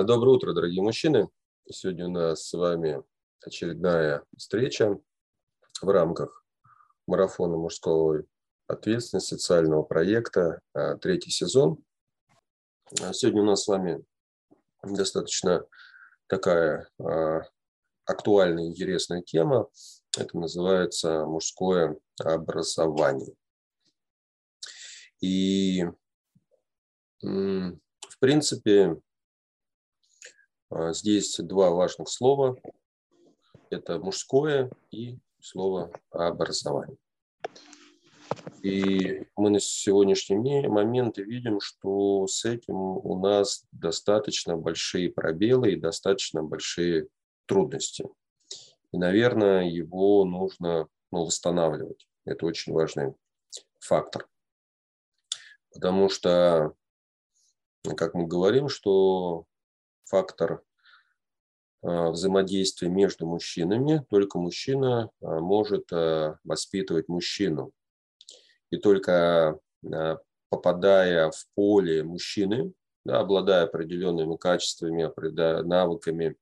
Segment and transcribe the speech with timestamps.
[0.00, 1.28] А, доброе утро, дорогие мужчины.
[1.70, 3.02] Сегодня у нас с вами
[3.44, 4.98] очередная встреча
[5.82, 6.42] в рамках
[7.06, 8.24] марафона мужской
[8.66, 11.84] ответственности социального проекта, а, третий сезон.
[13.02, 14.02] А, сегодня у нас с вами
[14.82, 15.66] достаточно
[16.28, 16.88] такая
[18.06, 19.68] актуальная, интересная тема.
[20.16, 23.34] Это называется мужское образование.
[25.20, 25.84] И,
[27.20, 28.96] в принципе,
[30.70, 32.56] здесь два важных слова.
[33.70, 36.96] Это мужское и слово образование.
[38.62, 45.80] И мы на сегодняшний момент видим, что с этим у нас достаточно большие пробелы и
[45.80, 47.08] достаточно большие
[47.46, 48.08] трудности.
[48.92, 52.06] И, наверное, его нужно ну, восстанавливать.
[52.24, 53.14] Это очень важный
[53.78, 54.28] фактор.
[55.72, 56.74] Потому что,
[57.96, 59.46] как мы говорим, что
[60.10, 60.62] фактор
[61.82, 67.72] а, взаимодействия между мужчинами, только мужчина а, может а, воспитывать мужчину.
[68.70, 69.58] И только
[70.48, 72.72] попадая в поле мужчины,
[73.04, 75.10] да, обладая определенными качествами,
[75.62, 76.36] навыками,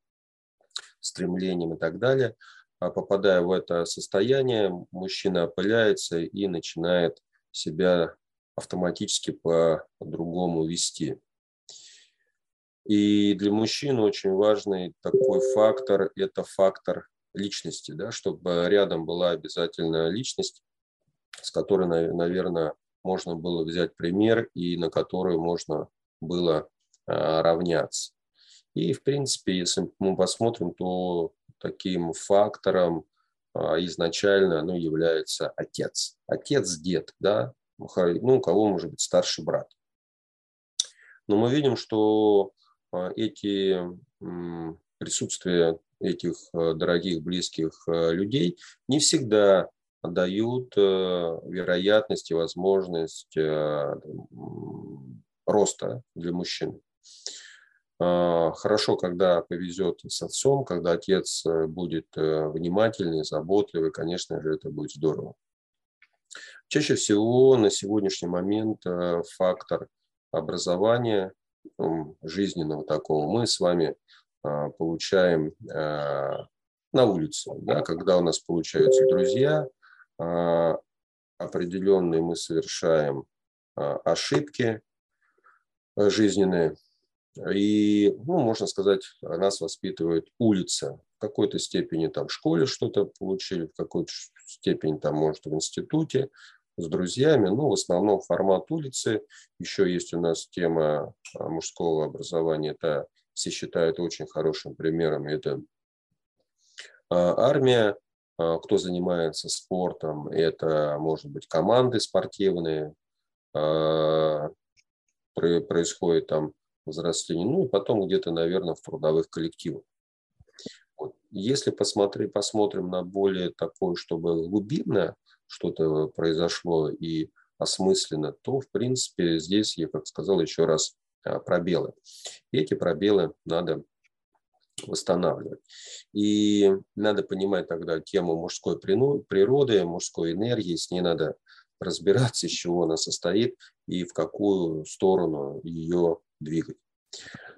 [1.00, 2.36] стремлением и так далее,
[2.78, 8.14] попадая в это состояние, мужчина опыляется и начинает себя
[8.56, 11.18] автоматически по-другому вести.
[12.88, 20.08] И для мужчин очень важный такой фактор– это фактор личности, да, чтобы рядом была обязательно
[20.08, 20.62] личность,
[21.42, 22.72] с которой, наверное,
[23.04, 25.88] можно было взять пример и на которую можно
[26.22, 26.70] было
[27.06, 28.12] а, равняться.
[28.74, 33.04] И, в принципе, если мы посмотрим, то таким фактором
[33.52, 36.16] а, изначально ну, является отец.
[36.26, 39.70] Отец, дед, да, ну, у кого может быть старший брат.
[41.26, 42.52] Но мы видим, что
[43.16, 43.78] эти
[44.98, 49.68] присутствие этих э, дорогих, близких э, людей не всегда
[50.02, 53.36] дают э, вероятность и возможность
[55.46, 56.80] роста для мужчин.
[58.00, 64.92] А, хорошо, когда повезет с отцом, когда отец будет внимательный, заботливый, конечно же, это будет
[64.92, 65.34] здорово.
[66.68, 68.84] Чаще всего на сегодняшний момент
[69.36, 69.88] фактор
[70.30, 71.32] образования
[72.22, 73.96] жизненного такого мы с вами
[74.42, 76.46] а, получаем а,
[76.92, 79.66] на улице, да, когда у нас получаются друзья,
[80.18, 80.78] а,
[81.38, 83.24] определенные мы совершаем
[83.76, 84.80] ошибки
[85.96, 86.74] жизненные,
[87.52, 91.00] и, ну, можно сказать, нас воспитывает улица.
[91.18, 94.10] В какой-то степени там в школе что-то получили, в какой-то
[94.44, 96.30] степени там, может, в институте,
[96.78, 97.48] с друзьями.
[97.48, 99.22] Ну, в основном формат улицы.
[99.58, 102.70] Еще есть у нас тема а, мужского образования.
[102.70, 105.26] Это все считают очень хорошим примером.
[105.26, 105.60] Это
[107.10, 107.96] а, армия.
[108.38, 112.94] А, кто занимается спортом, это, может быть, команды спортивные.
[115.34, 116.52] Происходит там
[116.86, 117.46] взросление.
[117.46, 119.82] Ну и потом где-то, наверное, в трудовых коллективах.
[121.30, 125.14] Если посмотри, посмотрим на более такое, чтобы глубинное,
[125.48, 130.94] что-то произошло и осмысленно, то, в принципе, здесь, я как сказал еще раз,
[131.24, 131.92] а, пробелы.
[132.52, 133.82] И эти пробелы надо
[134.86, 135.60] восстанавливать.
[136.12, 141.36] И надо понимать тогда тему мужской природы, мужской энергии, с ней надо
[141.80, 143.56] разбираться, из чего она состоит
[143.86, 146.76] и в какую сторону ее двигать.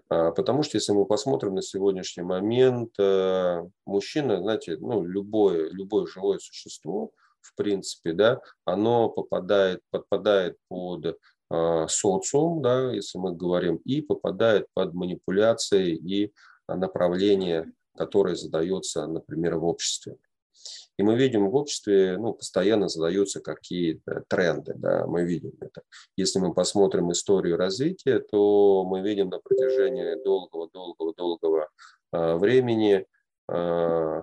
[0.09, 6.07] А, потому что если мы посмотрим на сегодняшний момент, э, мужчина, знаете, ну, любое, любое
[6.07, 11.07] живое существо, в принципе, да, оно попадает, подпадает под
[11.51, 16.33] э, социум, да, если мы говорим, и попадает под манипуляции и
[16.69, 20.17] направление, которое задается, например, в обществе.
[20.99, 25.81] И мы видим в обществе, ну, постоянно задаются какие-то тренды, да, мы видим это.
[26.17, 31.69] Если мы посмотрим историю развития, то мы видим на протяжении долгого-долгого-долгого
[32.13, 33.07] э, времени
[33.51, 34.23] э,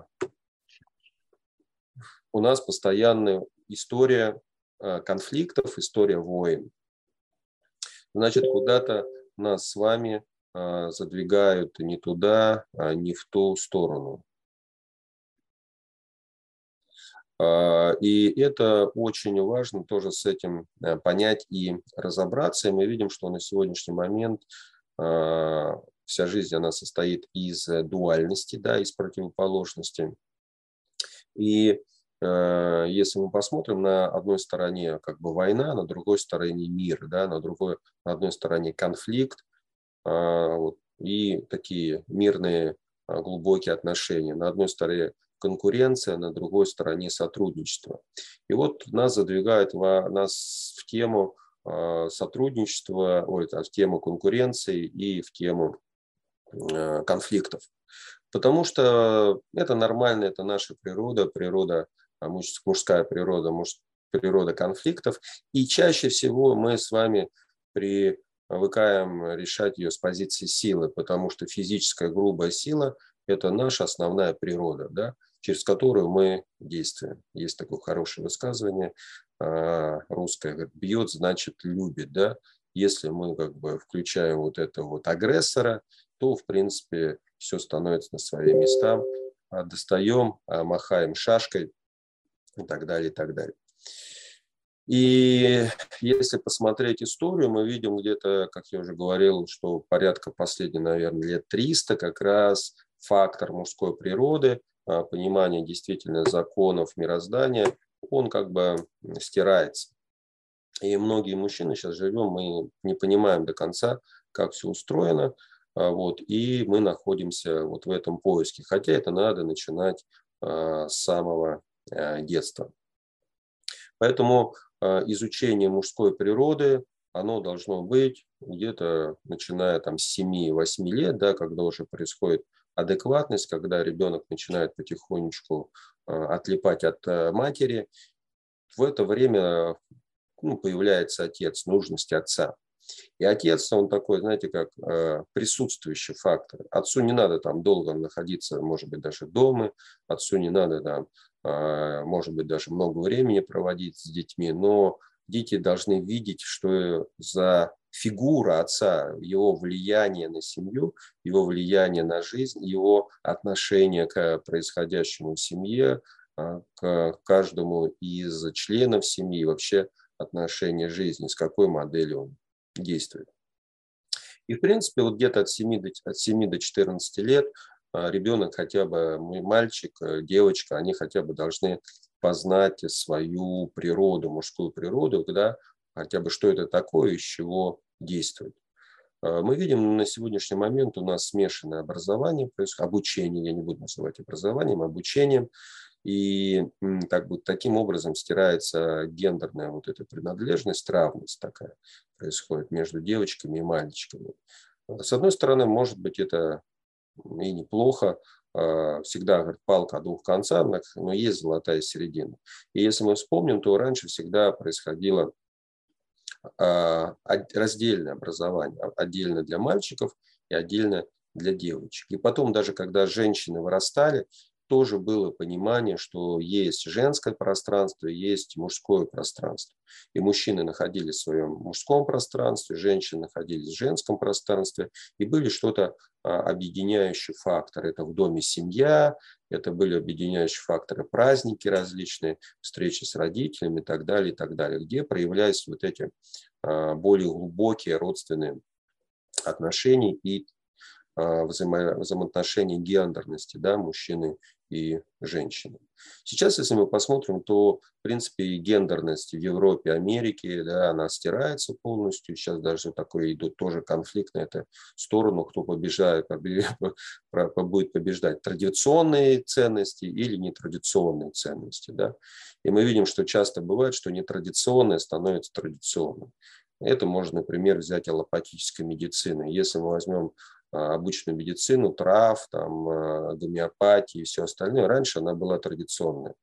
[2.38, 4.40] у нас постоянная история
[4.78, 6.70] э, конфликтов, история войн.
[8.14, 9.06] Значит, куда-то
[9.36, 10.22] нас с вами
[10.54, 14.22] э, задвигают не туда, а не в ту сторону.
[17.40, 22.68] А, и это очень важно тоже с этим э, понять и разобраться.
[22.68, 24.42] И мы видим, что на сегодняшний момент
[26.04, 30.12] вся жизнь она состоит из дуальности, да, из противоположности.
[31.36, 31.80] И
[32.20, 37.40] если мы посмотрим, на одной стороне как бы война, на другой стороне мир, да, на,
[37.40, 39.44] другой, на одной стороне конфликт,
[40.04, 42.76] а, вот и такие мирные
[43.06, 44.34] глубокие отношения.
[44.34, 48.00] На одной стороне конкуренция, на другой стороне сотрудничество.
[48.48, 51.36] И вот нас задвигает в, нас в тему
[52.08, 55.76] сотрудничества, ой, в тему конкуренции и в тему
[57.06, 57.62] конфликтов.
[58.32, 61.86] Потому что это нормально, это наша природа, природа, а,
[62.20, 63.78] мужская природа, муж,
[64.10, 65.20] природа конфликтов.
[65.52, 67.28] И чаще всего мы с вами
[67.72, 74.88] привыкаем решать ее с позиции силы, потому что физическая грубая сила– это наша основная природа,
[74.90, 77.22] да, через которую мы действуем.
[77.34, 78.92] Есть такое хорошее высказывание
[79.40, 82.12] а, русское, говорит, бьет, значит любит.
[82.12, 82.36] Да?
[82.74, 85.82] Если мы как бы включаем вот этого вот агрессора,
[86.18, 89.00] то, в принципе, все становится на свои места,
[89.50, 91.72] а достаем, а махаем шашкой
[92.58, 93.54] и так далее, и так далее.
[94.86, 95.66] И
[96.00, 101.48] если посмотреть историю, мы видим где-то, как я уже говорил, что порядка последних, наверное, лет
[101.48, 107.76] 300 как раз фактор мужской природы, а, понимание действительно законов мироздания,
[108.10, 108.86] он как бы
[109.20, 109.90] стирается.
[110.80, 114.00] И многие мужчины сейчас живем, мы не понимаем до конца,
[114.32, 115.34] как все устроено,
[115.74, 118.62] а, вот, и мы находимся вот в этом поиске.
[118.66, 120.04] Хотя это надо начинать
[120.40, 121.62] а, с самого
[122.22, 122.72] детства.
[123.98, 131.62] Поэтому изучение мужской природы, оно должно быть где-то начиная там с 7-8 лет, да, когда
[131.64, 132.44] уже происходит
[132.74, 135.72] адекватность, когда ребенок начинает потихонечку
[136.06, 137.04] отлипать от
[137.34, 137.88] матери.
[138.76, 139.76] В это время
[140.42, 142.54] ну, появляется отец, нужность отца.
[143.18, 146.60] И отец, он такой, знаете, как э, присутствующий фактор.
[146.70, 149.72] Отцу не надо там долго находиться, может быть, даже дома,
[150.06, 151.08] отцу не надо там,
[151.44, 157.72] э, может быть, даже много времени проводить с детьми, но дети должны видеть, что за
[157.90, 160.94] фигура отца, его влияние на семью,
[161.24, 166.00] его влияние на жизнь, его отношение к происходящему в семье,
[166.36, 169.88] э, к каждому из членов семьи, вообще
[170.18, 172.36] отношение жизни, с какой моделью он
[172.82, 173.28] действует.
[174.46, 177.46] И, в принципе, вот где-то от 7 до, от 7 до 14 лет
[177.92, 181.80] а, ребенок хотя бы, мальчик, э, девочка, они хотя бы должны
[182.20, 185.56] познать свою природу, мужскую природу, да,
[185.94, 188.54] хотя бы что это такое, из чего действует.
[189.22, 194.20] А, мы видим на сегодняшний момент у нас смешанное образование, обучение, я не буду называть
[194.20, 195.48] образованием, обучением.
[196.08, 196.64] И
[197.10, 201.74] так, вот, таким образом стирается гендерная вот эта принадлежность, равность такая
[202.16, 204.32] происходит между девочками и мальчиками.
[204.88, 206.62] С одной стороны, может быть, это
[207.22, 208.18] и неплохо,
[208.54, 210.66] а, всегда говорит, палка о двух концах,
[210.96, 212.38] но есть золотая середина.
[212.72, 215.32] И если мы вспомним, то раньше всегда происходило
[216.56, 220.16] а, раздельное образование, отдельно для мальчиков
[220.48, 222.06] и отдельно для девочек.
[222.08, 224.26] И потом, даже когда женщины вырастали,
[224.68, 229.76] тоже было понимание, что есть женское пространство, есть мужское пространство.
[230.14, 235.96] И мужчины находились в своем мужском пространстве, женщины находились в женском пространстве, и были что-то
[236.22, 237.90] а, объединяющие факторы.
[237.90, 239.16] Это в доме семья,
[239.50, 244.84] это были объединяющие факторы праздники различные, встречи с родителями и так далее, и так далее,
[244.84, 246.10] где проявлялись вот эти
[246.62, 248.60] а, более глубокие родственные
[249.44, 250.46] отношения и
[251.18, 254.36] а, взаимоотношения гендерности да, мужчины
[254.70, 255.80] и женщинам.
[256.22, 261.74] Сейчас, если мы посмотрим, то, в принципе, и гендерность в Европе, Америке, да, она стирается
[261.82, 262.36] полностью.
[262.36, 266.26] Сейчас даже такой идут тоже конфликт на эту сторону, кто побеждает,
[267.56, 271.90] будет побеждать традиционные ценности или нетрадиционные ценности.
[271.90, 272.14] Да?
[272.62, 276.32] И мы видим, что часто бывает, что нетрадиционное становится традиционным.
[276.80, 279.50] Это можно, например, взять аллопатической медицины.
[279.50, 280.30] Если мы возьмем
[280.70, 284.88] обычную медицину, трав, там, а, гомеопатии и все остальное.
[284.88, 286.34] Раньше она была традиционная.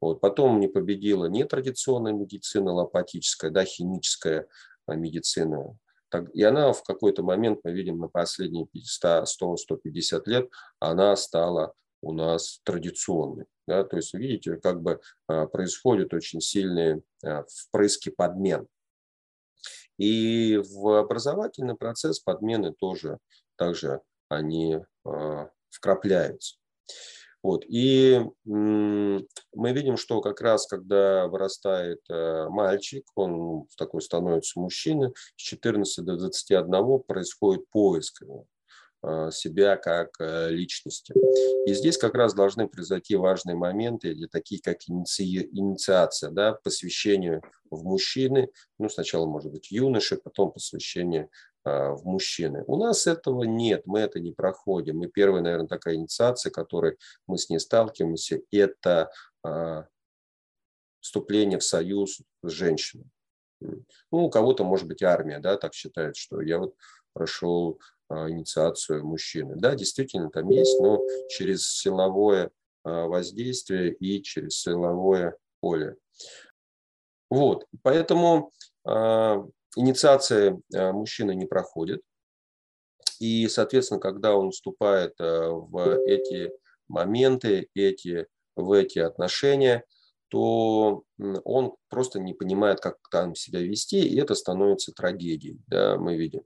[0.00, 0.20] Вот.
[0.20, 4.46] Потом не победила нетрадиционная медицина, лопатическая, да, химическая
[4.86, 5.76] а, медицина.
[6.08, 10.50] Так, и она в какой-то момент, мы видим, на последние 100-150 лет,
[10.80, 13.44] она стала у нас традиционной.
[13.68, 13.84] Да?
[13.84, 18.66] То есть, видите, как бы происходит очень сильный впрыски подмен.
[20.00, 23.18] И в образовательный процесс подмены тоже
[23.60, 24.00] также
[24.30, 26.56] они а, вкрапляются.
[27.42, 27.64] Вот.
[27.68, 29.26] И мы
[29.72, 36.16] видим, что как раз когда вырастает э, мальчик, он такой становится мужчиной, с 14 до
[36.16, 38.22] 21 происходит поиск
[39.02, 41.14] а, себя как э, личности.
[41.66, 45.22] И здесь как раз должны произойти важные моменты, или такие как иници...
[45.22, 47.40] инициация, да, посвящение
[47.70, 51.30] в мужчины, ну сначала может быть юноши, потом посвящение
[51.64, 52.64] в мужчины.
[52.66, 55.02] У нас этого нет, мы это не проходим.
[55.04, 59.10] И первая, наверное, такая инициация, которой мы с ней сталкиваемся, это
[59.44, 59.86] а,
[61.00, 63.06] вступление в союз с женщиной.
[63.60, 63.78] Ну,
[64.10, 66.74] у кого-то, может быть, армия, да, так считает, что я вот
[67.12, 69.56] прошел а, инициацию мужчины.
[69.56, 72.50] Да, действительно, там есть, но через силовое
[72.82, 75.96] воздействие и через силовое поле.
[77.28, 78.52] Вот, поэтому
[79.76, 82.02] инициация э, мужчины не проходит.
[83.18, 86.52] И, соответственно, когда он вступает э, в эти
[86.88, 89.84] моменты, эти, в эти отношения,
[90.28, 96.16] то он просто не понимает, как там себя вести, и это становится трагедией, да, мы
[96.16, 96.42] видим.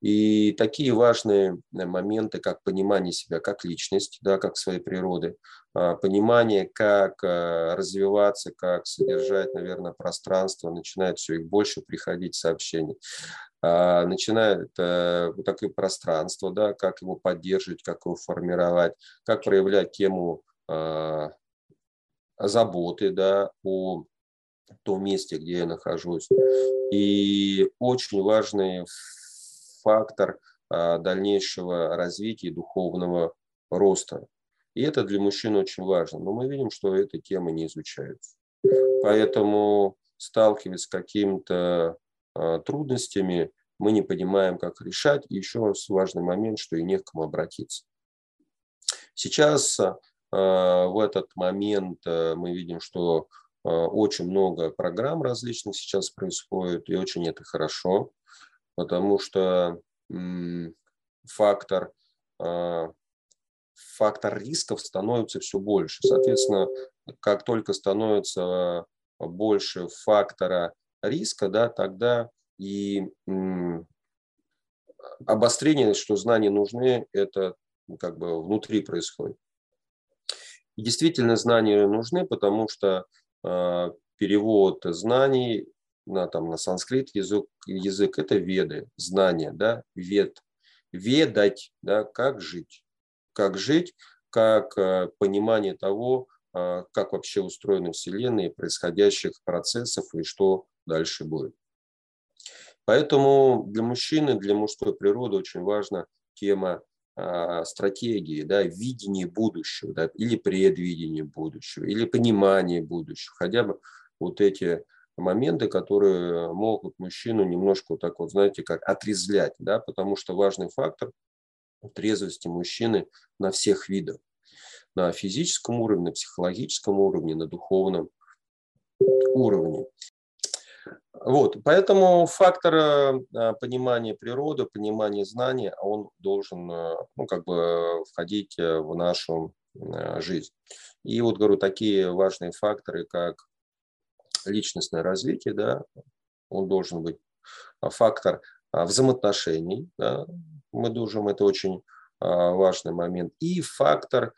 [0.00, 5.36] И такие важные э, моменты, как понимание себя как личность, да, как своей природы,
[5.74, 12.96] а, понимание, как э, развиваться, как содержать, наверное, пространство, начинает все их больше приходить сообщений.
[13.60, 19.92] А, начинает э, вот такое пространство, да, как его поддерживать, как его формировать, как проявлять
[19.92, 21.32] тему а,
[22.38, 24.04] заботы да, о
[24.84, 26.28] том месте, где я нахожусь.
[26.92, 28.84] И очень важный
[29.88, 33.32] фактор а, дальнейшего развития духовного
[33.70, 34.26] роста.
[34.74, 36.18] И это для мужчин очень важно.
[36.18, 38.36] Но мы видим, что эта тема не изучается.
[39.02, 41.96] Поэтому, сталкиваясь с какими-то
[42.34, 45.24] а, трудностями, мы не понимаем, как решать.
[45.30, 47.84] И еще важный момент, что и не к кому обратиться.
[49.14, 49.96] Сейчас а,
[50.30, 53.28] в этот момент мы видим, что
[53.64, 58.12] очень много программ различных сейчас происходит, и очень это хорошо
[58.78, 59.80] потому что
[61.26, 61.90] фактор,
[62.40, 62.92] а,
[63.74, 65.98] фактор рисков становится все больше.
[66.06, 66.68] Соответственно,
[67.18, 68.84] как только становится
[69.18, 73.02] больше фактора риска, да, тогда и
[75.26, 77.56] обострение, что знания нужны, это
[77.98, 79.38] как бы внутри происходит.
[80.76, 83.06] И действительно знания нужны, потому что
[83.44, 85.66] э, перевод знаний
[86.08, 90.42] на, там, на санскрит язык, язык это веды, знания, да, вед,
[90.92, 92.84] ведать, да, как жить,
[93.32, 93.94] как жить,
[94.30, 101.54] как э, понимание того, э, как вообще устроена Вселенная, происходящих процессов и что дальше будет.
[102.84, 106.80] Поэтому для мужчины, для мужской природы очень важна тема
[107.16, 113.34] э, стратегии, да, видение будущего, да, или предвидение будущего, или понимание будущего.
[113.36, 113.80] Хотя бы
[114.18, 114.84] вот эти
[115.18, 121.10] моменты, которые могут мужчину немножко так вот, знаете, как отрезвлять, да, потому что важный фактор
[121.94, 123.06] трезвости мужчины
[123.38, 124.16] на всех видах.
[124.94, 128.10] На физическом уровне, на психологическом уровне, на духовном
[129.34, 129.86] уровне.
[131.12, 138.58] Вот, поэтому фактор э, понимания природы, понимания знания, он должен, э, ну, как бы входить
[138.58, 139.52] э, в нашу
[140.16, 140.52] жизнь.
[141.04, 143.36] И вот, говорю, такие важные факторы, как
[144.48, 145.82] личностное развитие, да,
[146.48, 147.18] он должен быть
[147.80, 148.40] а, фактор
[148.72, 150.26] а, взаимоотношений, да,
[150.72, 151.82] мы должен, это очень
[152.20, 154.34] а, важный момент, и фактор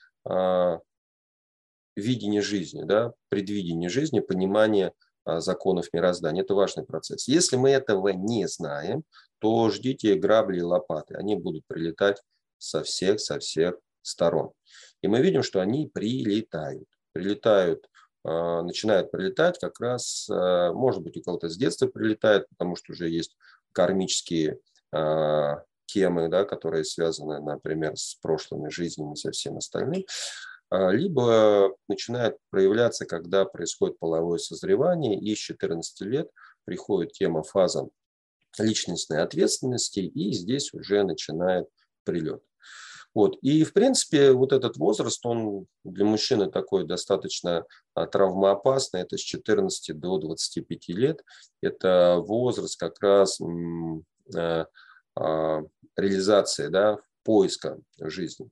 [1.96, 4.92] видения жизни, да, предвидения жизни, понимания
[5.24, 6.42] законов мироздания.
[6.42, 7.26] Это важный процесс.
[7.26, 9.04] Если мы этого не знаем,
[9.38, 11.14] то ждите грабли и лопаты.
[11.14, 12.22] Они будут прилетать
[12.58, 14.52] со всех, со всех сторон.
[15.00, 16.86] И мы видим, что они прилетают.
[17.12, 17.88] Прилетают
[18.22, 22.92] а, начинает прилетать как раз, а, может быть, у кого-то с детства прилетает, потому что
[22.92, 23.36] уже есть
[23.72, 24.58] кармические
[24.92, 30.04] а, темы, да, которые связаны, например, с прошлыми жизнями, со всем остальным,
[30.72, 36.30] либо начинает проявляться, когда происходит половое созревание, и с 14 лет
[36.64, 37.88] приходит тема фаза
[38.56, 41.66] личностной ответственности, и здесь уже начинает
[42.04, 42.44] прилет.
[43.14, 43.36] Вот.
[43.42, 47.64] И, в принципе, вот этот возраст, он для мужчины такой достаточно
[47.94, 49.00] а, травмоопасный.
[49.00, 51.24] Это с 14 до 25 лет.
[51.60, 53.40] Это возраст как раз
[54.34, 54.66] а,
[55.16, 55.62] а,
[55.96, 58.48] реализации, да, поиска жизни.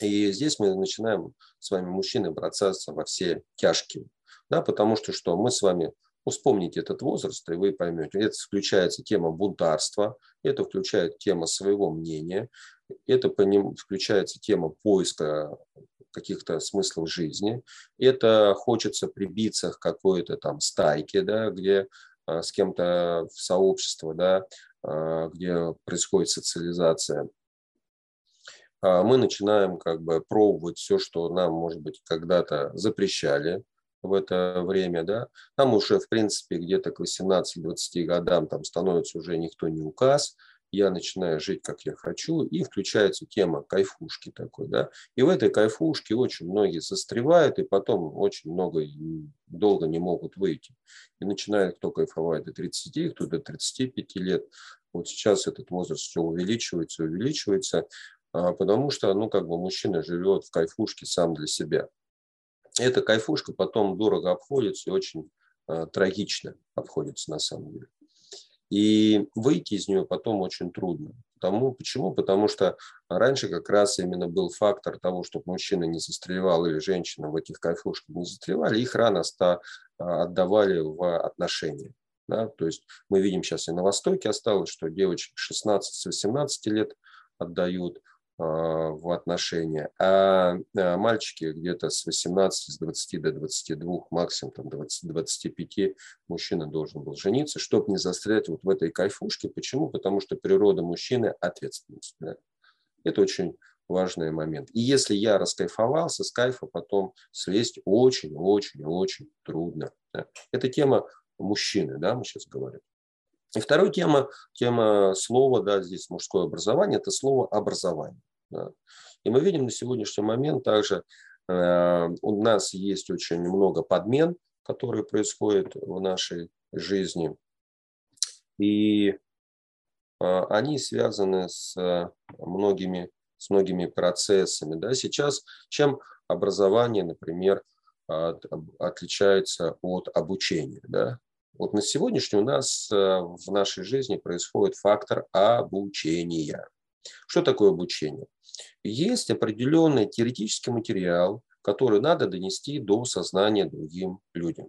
[0.00, 4.06] И здесь мы начинаем с вами, мужчины, бросаться во все тяжкие.
[4.48, 5.36] Да, потому что что?
[5.36, 5.92] Мы с вами
[6.30, 8.20] вспомните этот возраст, и вы поймете.
[8.20, 12.48] Это включается тема бунтарства, это включает тема своего мнения,
[13.06, 15.56] это по ним включается тема поиска
[16.12, 17.62] каких-то смыслов жизни.
[17.98, 21.88] Это хочется прибиться к какой-то там стайке, да, где
[22.26, 24.44] а, с кем-то в сообщество, да,
[24.82, 27.28] а, где происходит социализация.
[28.82, 33.62] А мы начинаем как бы пробовать все, что нам, может быть, когда-то запрещали,
[34.02, 39.36] в это время, да, там уже, в принципе, где-то к 18-20 годам там становится уже
[39.36, 40.36] никто не указ,
[40.72, 44.88] я начинаю жить, как я хочу, и включается тема кайфушки такой, да.
[45.16, 48.82] И в этой кайфушке очень многие застревают, и потом очень много
[49.48, 50.74] долго не могут выйти.
[51.20, 54.46] И начинает кто кайфовать до 30, кто до 35 лет.
[54.94, 57.86] Вот сейчас этот возраст все увеличивается, увеличивается,
[58.32, 61.88] а, потому что, ну, как бы мужчина живет в кайфушке сам для себя.
[62.78, 65.30] Эта кайфушка потом дорого обходится и очень
[65.68, 67.86] э, трагично обходится на самом деле.
[68.70, 71.12] И выйти из нее потом очень трудно.
[71.34, 72.14] Потому, почему?
[72.14, 77.28] Потому что раньше как раз именно был фактор того, чтобы мужчина не застревал или женщина
[77.28, 79.60] в этих кайфушках не застревали, их рано ста,
[79.98, 81.92] отдавали в отношения.
[82.28, 82.46] Да?
[82.46, 86.96] То есть мы видим сейчас и на Востоке осталось, что девочек 16-18 лет
[87.38, 88.02] отдают, а,
[88.42, 95.08] в отношения, а, а мальчики где-то с 18, с 20 до 22, максимум там 20,
[95.08, 95.96] 25
[96.28, 99.48] мужчина должен был жениться, чтобы не застрять вот в этой кайфушке.
[99.48, 99.88] Почему?
[99.88, 102.16] Потому что природа мужчины– ответственность.
[102.20, 102.36] Да?
[103.04, 103.56] Это очень
[103.88, 104.70] важный момент.
[104.72, 109.92] И если я раскайфовался, с кайфа потом слезть очень-очень-очень трудно.
[110.12, 110.26] Да?
[110.50, 111.06] Это тема
[111.38, 112.80] мужчины, да, мы сейчас говорим.
[113.54, 118.20] И вторая тема, тема слова, да, здесь мужское образование, это слово образование.
[118.52, 118.70] Да.
[119.24, 121.04] И мы видим на сегодняшний момент также
[121.48, 127.34] э, у нас есть очень много подмен, которые происходят в нашей жизни.
[128.58, 129.16] И э,
[130.20, 131.74] они связаны с
[132.38, 134.74] многими, с многими процессами.
[134.76, 134.94] Да.
[134.94, 137.62] Сейчас чем образование, например,
[138.06, 138.44] от,
[138.78, 140.80] отличается от обучения.
[140.88, 141.18] Да?
[141.54, 146.66] Вот на сегодняшний у нас э, в нашей жизни происходит фактор обучения.
[147.26, 148.26] Что такое обучение?
[148.84, 154.68] Есть определенный теоретический материал, который надо донести до сознания другим людям.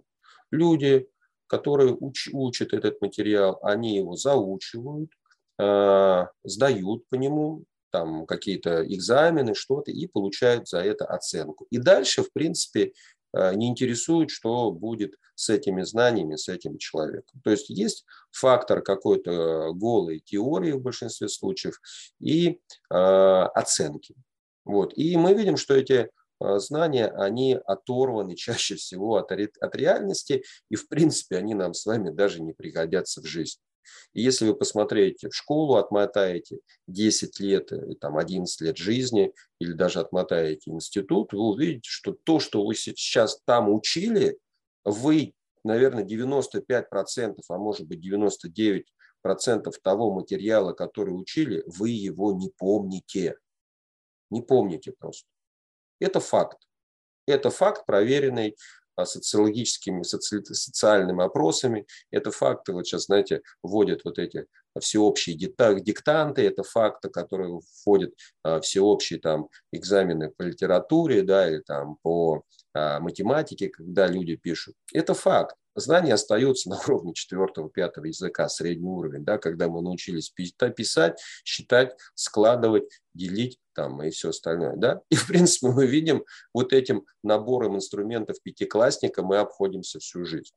[0.50, 1.08] Люди,
[1.46, 5.10] которые уч, учат этот материал, они его заучивают,
[5.58, 7.64] э, сдают по нему
[7.94, 11.68] там какие-то экзамены, что-то, и получают за это оценку.
[11.70, 12.92] И дальше, в принципе,
[13.54, 17.40] не интересует, что будет с этими знаниями, с этим человеком.
[17.42, 21.80] То есть есть фактор какой-то голой теории в большинстве случаев
[22.20, 24.14] и э, оценки.
[24.64, 24.92] Вот.
[24.96, 30.76] И мы видим, что эти э, знания, они оторваны чаще всего от, от реальности, и
[30.76, 33.60] в принципе они нам с вами даже не пригодятся в жизни.
[34.12, 39.72] И если вы посмотрите в школу, отмотаете 10 лет, э, там 11 лет жизни, или
[39.72, 44.38] даже отмотаете институт, вы увидите, что то, что вы сейчас там учили,
[44.84, 48.84] вы, наверное, 95%, а может быть 99%
[49.82, 53.36] того материала, который учили, вы его не помните.
[54.30, 55.28] Не помните просто.
[56.00, 56.58] Это факт.
[57.26, 58.56] Это факт, проверенный
[59.02, 61.86] социологическими, соци, социальными опросами.
[62.10, 64.46] Это факты, вот сейчас, знаете, вводят вот эти
[64.80, 71.96] всеобщие диктанты, это факты, которые вводят а, всеобщие там экзамены по литературе, да, или там
[72.02, 74.74] по а, математике, когда люди пишут.
[74.92, 81.20] Это факт знания остаются на уровне 4-5 языка, средний уровень, да, когда мы научились писать,
[81.44, 84.76] считать, складывать, делить там и все остальное.
[84.76, 85.00] Да?
[85.10, 90.52] И, в принципе, мы видим, вот этим набором инструментов пятиклассника мы обходимся всю жизнь.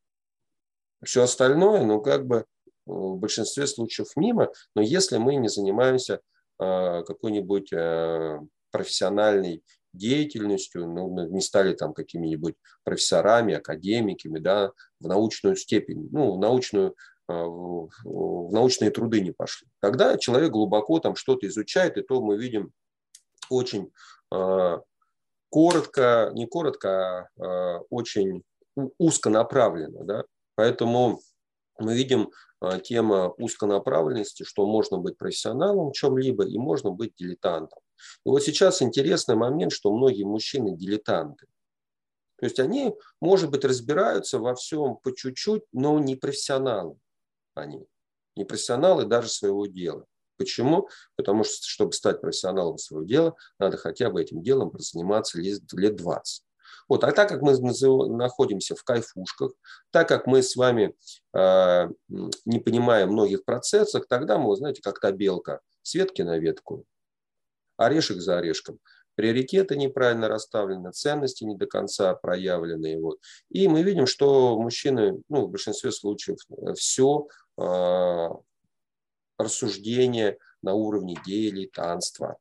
[1.04, 2.46] Все остальное, ну, как бы
[2.86, 6.22] в большинстве случаев мимо, но если мы не занимаемся
[6.60, 8.40] э, какой-нибудь э,
[8.72, 16.40] профессиональной деятельностью, ну, не стали там какими-нибудь профессорами, академиками, да, в научную степень, ну, в
[16.40, 16.96] научную
[17.28, 19.68] а, в научные труды не пошли.
[19.80, 22.72] Когда человек глубоко там что-то изучает, и то мы видим
[23.50, 23.92] очень
[24.34, 24.80] э,
[25.50, 28.44] коротко, не коротко, а э, очень
[28.98, 30.04] узконаправленно.
[30.04, 30.24] Да?
[30.56, 31.20] Поэтому
[31.80, 37.80] мы видим э, тема узконаправленности, что можно быть профессионалом в чем-либо и можно быть дилетантом.
[38.26, 41.48] И вот сейчас интересный момент, что многие мужчины дилетанты.
[42.40, 46.98] То есть они, может быть, разбираются во всем по чуть-чуть, но не профессионалы
[47.58, 47.86] они.
[48.36, 50.06] Не профессионалы даже своего дела.
[50.38, 50.88] Почему?
[51.16, 56.44] Потому что, чтобы стать профессионалом своего дела, надо хотя бы этим делом заниматься лет 20.
[56.88, 57.04] Вот.
[57.04, 57.58] А так как мы
[58.08, 59.52] находимся в кайфушках,
[59.92, 60.96] так как мы с вами
[61.34, 61.90] э,
[62.46, 66.86] не понимаем многих процессов, тогда мы, знаете, как та белка, с ветки на ветку,
[67.78, 68.80] орешек за орешком.
[69.16, 73.02] Приоритеты неправильно расставлены, ценности не до конца проявлены.
[73.02, 73.18] Вот.
[73.50, 76.38] И мы видим, что мужчины, ну, в большинстве случаев,
[76.76, 78.30] все э, а,
[79.40, 82.38] рассуждение на уровне дилетантства.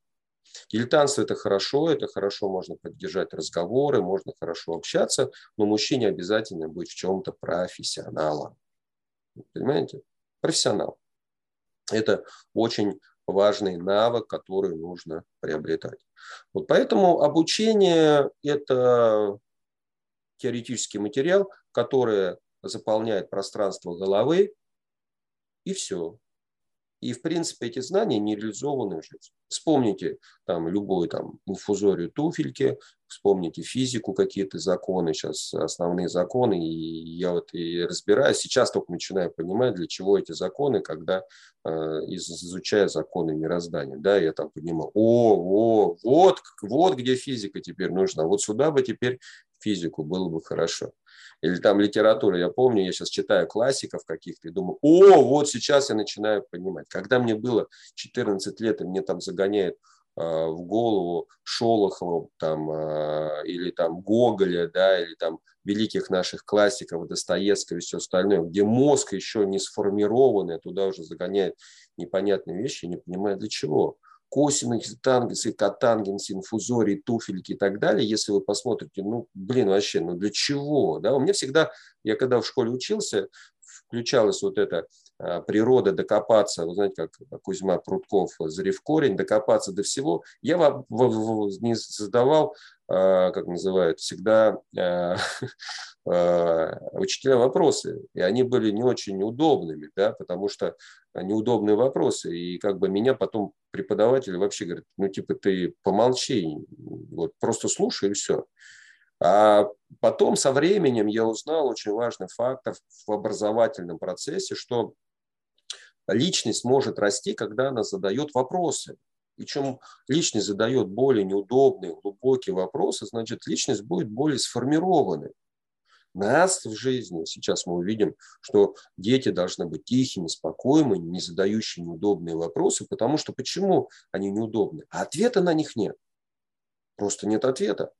[0.70, 6.90] Дилетантство– это хорошо, это хорошо, можно поддержать разговоры, можно хорошо общаться, но мужчине обязательно быть
[6.90, 8.56] в чем-то профессионалом.
[9.52, 10.00] Понимаете?
[10.40, 10.98] Профессионал.
[11.92, 15.98] Это очень важный навык, который нужно приобретать.
[16.52, 19.38] Вот поэтому обучение– это
[20.38, 24.54] теоретический материал, который заполняет пространство головы,
[25.64, 26.18] и все.
[27.00, 29.34] И, в принципе, эти знания не реализованы в жизни.
[29.48, 37.32] Вспомните там любой там инфузорию туфельки, вспомните физику, какие-то законы, сейчас основные законы, и я
[37.32, 41.22] вот и разбираюсь, сейчас только начинаю понимать, для чего эти законы, когда
[41.64, 47.92] э, изучая законы мироздания, да, я там понимаю, о, о, вот, вот где физика теперь
[47.92, 49.20] нужна, вот сюда бы теперь
[49.60, 50.92] физику было бы хорошо.
[51.42, 55.90] Или там литература, я помню, я сейчас читаю классиков каких-то и думаю, о, вот сейчас
[55.90, 56.86] я начинаю понимать.
[56.88, 59.76] Когда мне было 14 лет, и мне там загоняет
[60.16, 67.06] а, в голову Шолохова там, а, или там Гоголя, да, или там великих наших классиков,
[67.08, 71.56] Достоевского и все остальное, где мозг еще не сформированный, туда уже загоняет
[71.96, 78.32] непонятные вещи, не понимаю для чего косинусы, тангенсы, котангенсы, инфузории, туфельки и так далее, если
[78.32, 80.98] вы посмотрите, ну, блин, вообще, ну для чего?
[80.98, 81.14] Да?
[81.14, 81.70] У меня всегда,
[82.04, 83.28] я когда в школе учился,
[83.86, 84.86] включалась вот эта
[85.18, 90.22] а, природа докопаться, вы знаете, как Кузьма Прутков, зрев корень, докопаться до всего.
[90.42, 90.56] Я
[90.88, 92.54] не задавал,
[92.88, 95.16] а, как называют, всегда а,
[96.92, 100.76] учителя вопросы, и они были не очень удобными, да, потому что
[101.22, 106.56] неудобные вопросы, и как бы меня потом преподаватели вообще говорят, ну типа ты помолчи,
[107.10, 108.44] вот просто слушай и все.
[109.20, 109.66] А
[110.00, 112.74] потом со временем я узнал очень важный фактор
[113.06, 114.92] в образовательном процессе, что
[116.06, 118.96] личность может расти, когда она задает вопросы.
[119.38, 125.32] И чем личность задает более неудобные, глубокие вопросы, значит, личность будет более сформированной.
[126.16, 132.34] Нас в жизни, сейчас мы увидим, что дети должны быть тихими, спокойными, не задающими неудобные
[132.34, 134.84] вопросы, потому что почему они неудобны?
[134.88, 135.94] А ответа на них нет.
[136.96, 137.92] Просто нет ответа.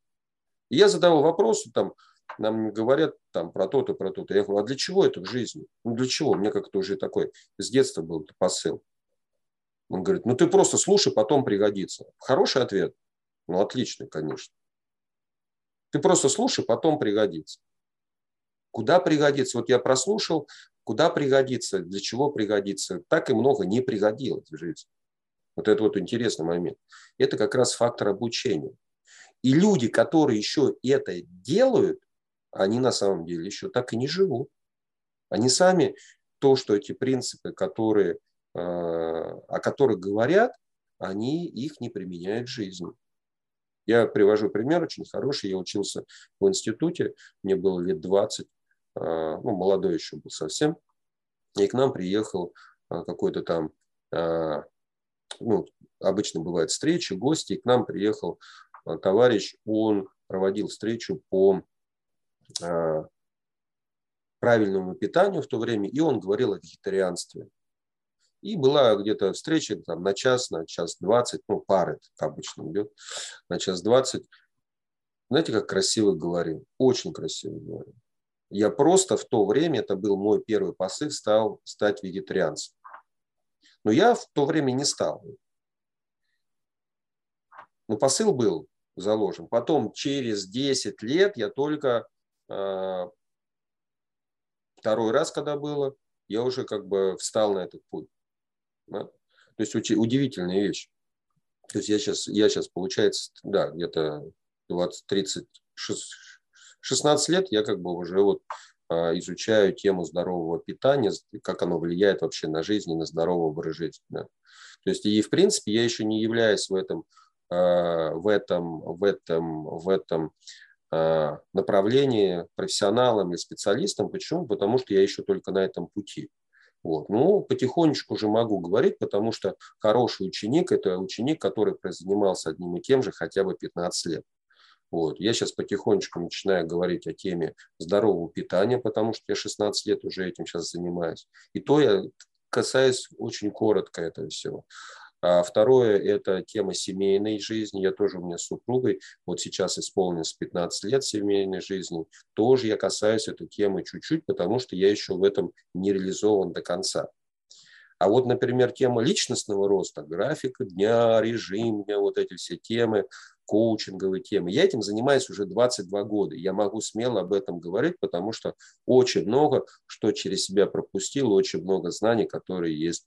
[0.71, 1.93] И я задавал вопросы, там,
[2.39, 4.33] нам говорят там про то-то, про то-то.
[4.33, 5.67] Я говорю, а для чего это в жизни?
[5.85, 6.31] Ну для чего?
[6.31, 8.83] У меня как-то уже такой с детства был посыл.
[9.91, 12.07] Он говорит, ну ты просто слушай, потом пригодится.
[12.17, 12.95] Хороший ответ?
[13.47, 14.55] Ну отличный, конечно.
[15.91, 17.61] Ты просто слушай, потом пригодится.
[18.77, 19.57] Куда пригодится?
[19.57, 20.47] Вот я прослушал,
[20.85, 23.01] куда пригодится, для чего пригодится.
[23.09, 24.91] Так и много не пригодилось в жизни.
[25.57, 26.77] Вот это вот интересный момент.
[27.17, 28.77] Это как раз фактор обучения.
[29.41, 32.01] И люди, которые еще это делают,
[32.51, 34.51] они на самом деле еще так и не живут.
[35.31, 35.97] Они сами
[36.39, 38.19] то, что эти принципы, которые,
[38.55, 40.53] э, о которых говорят,
[40.99, 42.89] они их не применяют в жизни.
[43.87, 45.49] Я привожу пример очень хороший.
[45.49, 46.05] Я учился
[46.41, 48.56] в институте, мне было лет 20, а,
[48.99, 50.77] ну, молодой еще был совсем,
[51.59, 52.53] и к нам приехал
[52.89, 53.71] а, какой-то там,
[54.11, 54.65] а,
[55.39, 55.67] ну,
[56.01, 58.41] обычно бывают встречи, гости, и к нам приехал
[59.03, 61.63] товарищ, он проводил встречу по
[64.39, 67.49] правильному питанию в то время, и он говорил о вегетарианстве.
[68.43, 72.93] И была где-то встреча там, на час, на час двадцать, ну, пары обычно идет,
[73.49, 74.29] на час двадцать.
[75.29, 76.65] Знаете, как красиво говорил?
[76.79, 77.95] Очень красиво говорил.
[78.51, 82.75] Я просто в то время, это был мой первый посыл, стал стать вегетарианцем.
[83.85, 85.25] Но я в то время не стал.
[87.89, 89.47] Но посыл был заложен.
[89.49, 92.09] Потом через 10 лет я только
[92.49, 93.07] э,
[94.77, 95.95] второй раз, когда было,
[96.29, 98.09] я уже как бы встал на этот путь.
[98.87, 99.05] Да?
[99.05, 100.91] То есть удивительная вещь.
[101.69, 104.31] То есть я сейчас, я сейчас получается, да, где-то
[104.69, 105.47] 20, 30,
[106.87, 108.43] 16 лет я как бы уже вот
[108.89, 111.11] а, изучаю тему здорового питания,
[111.43, 114.05] как оно влияет вообще на жизнь и на здоровый образ жизни.
[114.09, 114.23] Да.
[114.85, 117.05] То есть и в принципе я еще не являюсь в этом,
[117.51, 120.31] а, в этом, в этом, в этом
[120.93, 124.09] а, направлении профессионалом или специалистом.
[124.09, 124.47] Почему?
[124.47, 126.31] Потому что я еще только на этом пути.
[126.85, 127.09] Вот.
[127.09, 132.81] Ну, потихонечку уже могу говорить, потому что хороший ученик– это ученик, который занимался одним и
[132.81, 134.23] тем же хотя бы 15 лет.
[134.97, 135.21] Вот.
[135.21, 140.27] Я сейчас потихонечку начинаю говорить о теме здорового питания, потому что я 16 лет уже
[140.27, 141.29] этим сейчас занимаюсь.
[141.53, 142.03] И то я
[142.49, 144.65] касаюсь очень коротко этого всего.
[145.21, 147.83] А второе– это тема семейной жизни.
[147.83, 152.79] Я тоже у меня с супругой, вот сейчас исполнилось 15 лет семейной жизни, тоже я
[152.79, 157.11] касаюсь этой темы чуть-чуть, потому что я еще в этом не реализован до конца.
[157.99, 163.05] А вот, например, тема личностного роста, графика дня, режим дня, вот эти все темы,
[163.47, 164.51] коучинговые темы.
[164.51, 166.35] Я этим занимаюсь уже 22 года.
[166.35, 168.55] Я могу смело об этом говорить, потому что
[168.85, 173.07] очень много, что через себя пропустил, очень много знаний, которые есть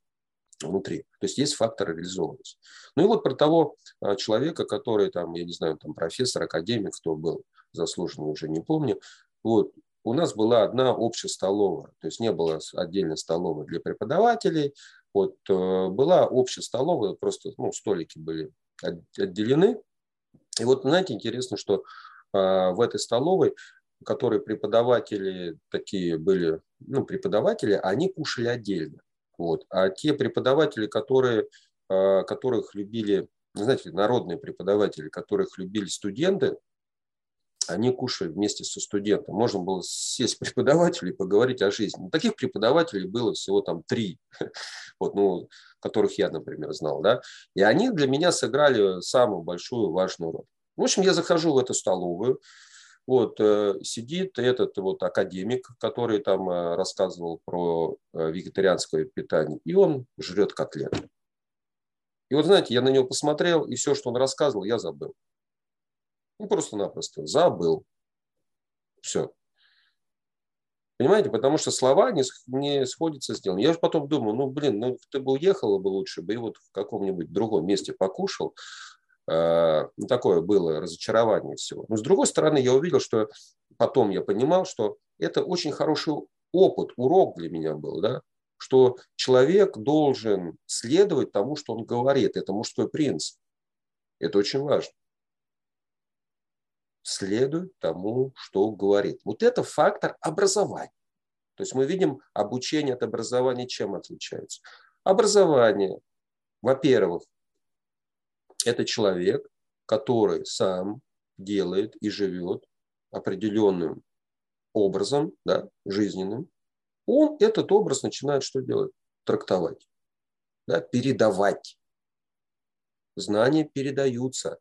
[0.61, 0.99] внутри.
[1.19, 2.57] То есть есть фактор реализованности.
[2.95, 6.95] Ну и вот про того а, человека, который там, я не знаю, там профессор, академик,
[6.95, 8.99] кто был заслуженный, уже не помню.
[9.43, 9.71] Вот,
[10.03, 14.73] у нас была одна общая столовая, то есть не было отдельной столовой для преподавателей,
[15.13, 19.81] вот, э, была общая столовая, просто ну, столики были отделены.
[20.59, 21.83] И вот, знаете, интересно, что
[22.33, 23.55] а, в этой столовой,
[24.05, 29.01] которые преподаватели такие были, ну, преподаватели, они кушали отдельно.
[29.37, 29.65] Вот.
[29.69, 31.47] А те преподаватели, которые,
[31.89, 36.57] а, которых любили, знаете, народные преподаватели, которых любили студенты,
[37.69, 39.35] они кушали вместе со студентом.
[39.35, 42.03] Можно было сесть преподавателей и поговорить о жизни.
[42.03, 44.19] Ну, таких преподавателей было всего там три,
[44.99, 45.47] вот, ну,
[45.79, 47.01] которых я, например, знал.
[47.01, 47.21] Да?
[47.55, 50.45] И они для меня сыграли самую большую важную роль.
[50.75, 52.39] В общем, я захожу в эту столовую,
[53.05, 59.73] вот, э, сидит этот вот академик, который там э, рассказывал про э, вегетарианское питание, и
[59.73, 61.09] он жрет котлеты.
[62.29, 65.15] И вот, знаете, я на него посмотрел, и все, что он рассказывал, я забыл.
[66.39, 67.83] Ну, просто-напросто забыл.
[69.01, 69.31] Все.
[70.97, 73.57] Понимаете, потому что слова не, не сходятся с делом.
[73.57, 76.57] Я же потом думаю, ну, блин, ну, ты бы уехала бы лучше бы и вот
[76.57, 78.53] в каком-нибудь другом месте покушал.
[79.29, 81.85] Э, ну, такое было разочарование всего.
[81.87, 83.29] Но с другой стороны, я увидел, что
[83.77, 86.13] потом я понимал, что это очень хороший
[86.51, 88.21] опыт, урок для меня был, да,
[88.57, 92.35] что человек должен следовать тому, что он говорит.
[92.35, 93.37] Это мужской принцип.
[94.19, 94.91] Это очень важно
[97.09, 99.19] следует тому, что говорит.
[99.25, 100.93] Вот это фактор образования.
[101.55, 104.61] То есть мы видим, обучение от образования чем отличается.
[105.03, 105.99] Образование,
[106.61, 107.23] во-первых,
[108.65, 109.47] это человек,
[109.85, 111.01] который сам
[111.37, 112.65] делает и живет
[113.11, 114.03] определенным
[114.73, 116.49] образом, да, жизненным,
[117.05, 118.91] он этот образ начинает что делать?
[119.23, 119.87] Трактовать,
[120.67, 121.77] да, передавать.
[123.15, 124.59] Знания передаются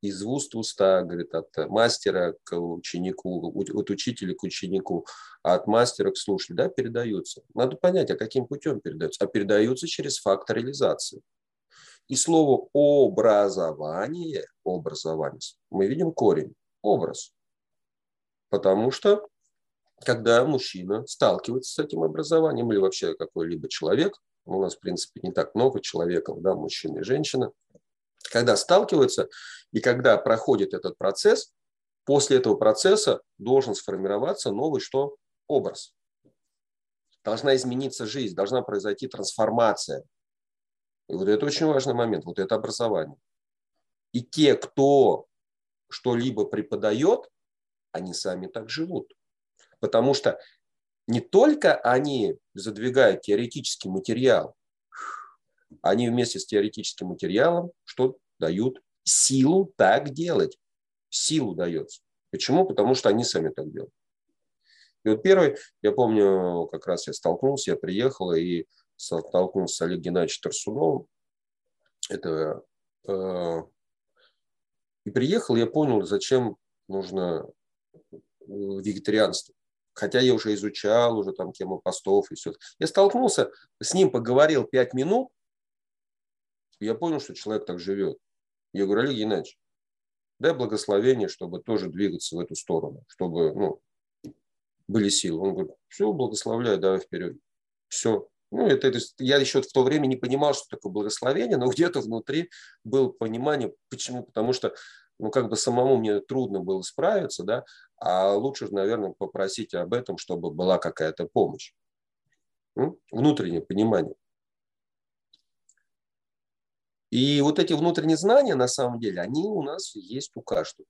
[0.00, 5.06] из уст в уста, говорит, от мастера к ученику, от учителя к ученику,
[5.42, 7.42] а от мастера к слушателю, да, передаются.
[7.54, 9.24] Надо понять, а каким путем передаются.
[9.24, 11.22] А передаются через факт реализации.
[12.06, 17.34] И слово образование, образование, мы видим корень, образ.
[18.48, 19.28] Потому что
[20.04, 24.14] когда мужчина сталкивается с этим образованием или вообще какой-либо человек,
[24.46, 27.52] у нас, в принципе, не так много человеков, да, мужчина и женщина,
[28.30, 29.28] когда сталкиваются
[29.72, 31.52] и когда проходит этот процесс,
[32.04, 35.16] после этого процесса должен сформироваться новый что?
[35.46, 35.94] Образ.
[37.24, 40.04] Должна измениться жизнь, должна произойти трансформация.
[41.08, 43.16] И вот это очень важный момент, вот это образование.
[44.12, 45.26] И те, кто
[45.90, 47.30] что-либо преподает,
[47.92, 49.12] они сами так живут.
[49.80, 50.38] Потому что
[51.06, 54.54] не только они задвигают теоретический материал,
[55.82, 60.58] они вместе с теоретическим материалом что дают силу так делать.
[61.10, 62.02] Силу дается.
[62.30, 62.66] Почему?
[62.66, 63.92] Потому что они сами так делают.
[65.04, 70.02] И вот первый, я помню, как раз я столкнулся, я приехал и столкнулся с Олегом
[70.02, 71.06] Геннадьевичем Тарсуновым.
[72.10, 72.62] Это,
[73.06, 73.62] э,
[75.06, 76.56] и приехал, я понял, зачем
[76.88, 77.46] нужно
[77.92, 78.16] э,
[78.48, 79.54] вегетарианство.
[79.94, 82.52] Хотя я уже изучал уже там тему постов и все.
[82.78, 83.50] Я столкнулся,
[83.80, 85.28] с ним поговорил пять минут,
[86.80, 88.18] я понял, что человек так живет.
[88.72, 89.58] Я говорю, Олег Геннадьевич,
[90.38, 93.80] дай благословение, чтобы тоже двигаться в эту сторону, чтобы ну,
[94.86, 95.40] были силы.
[95.40, 97.36] Он говорит, все, благословляю, давай вперед.
[97.88, 98.28] Все.
[98.50, 102.00] Ну, это, это, я еще в то время не понимал, что такое благословение, но где-то
[102.00, 102.50] внутри
[102.84, 104.22] было понимание, почему.
[104.22, 104.74] Потому что,
[105.18, 107.64] ну, как бы самому мне трудно было справиться, да,
[107.96, 111.72] а лучше, наверное, попросить об этом, чтобы была какая-то помощь.
[113.10, 114.14] Внутреннее понимание.
[117.10, 120.86] И вот эти внутренние знания, на самом деле, они у нас есть у каждого.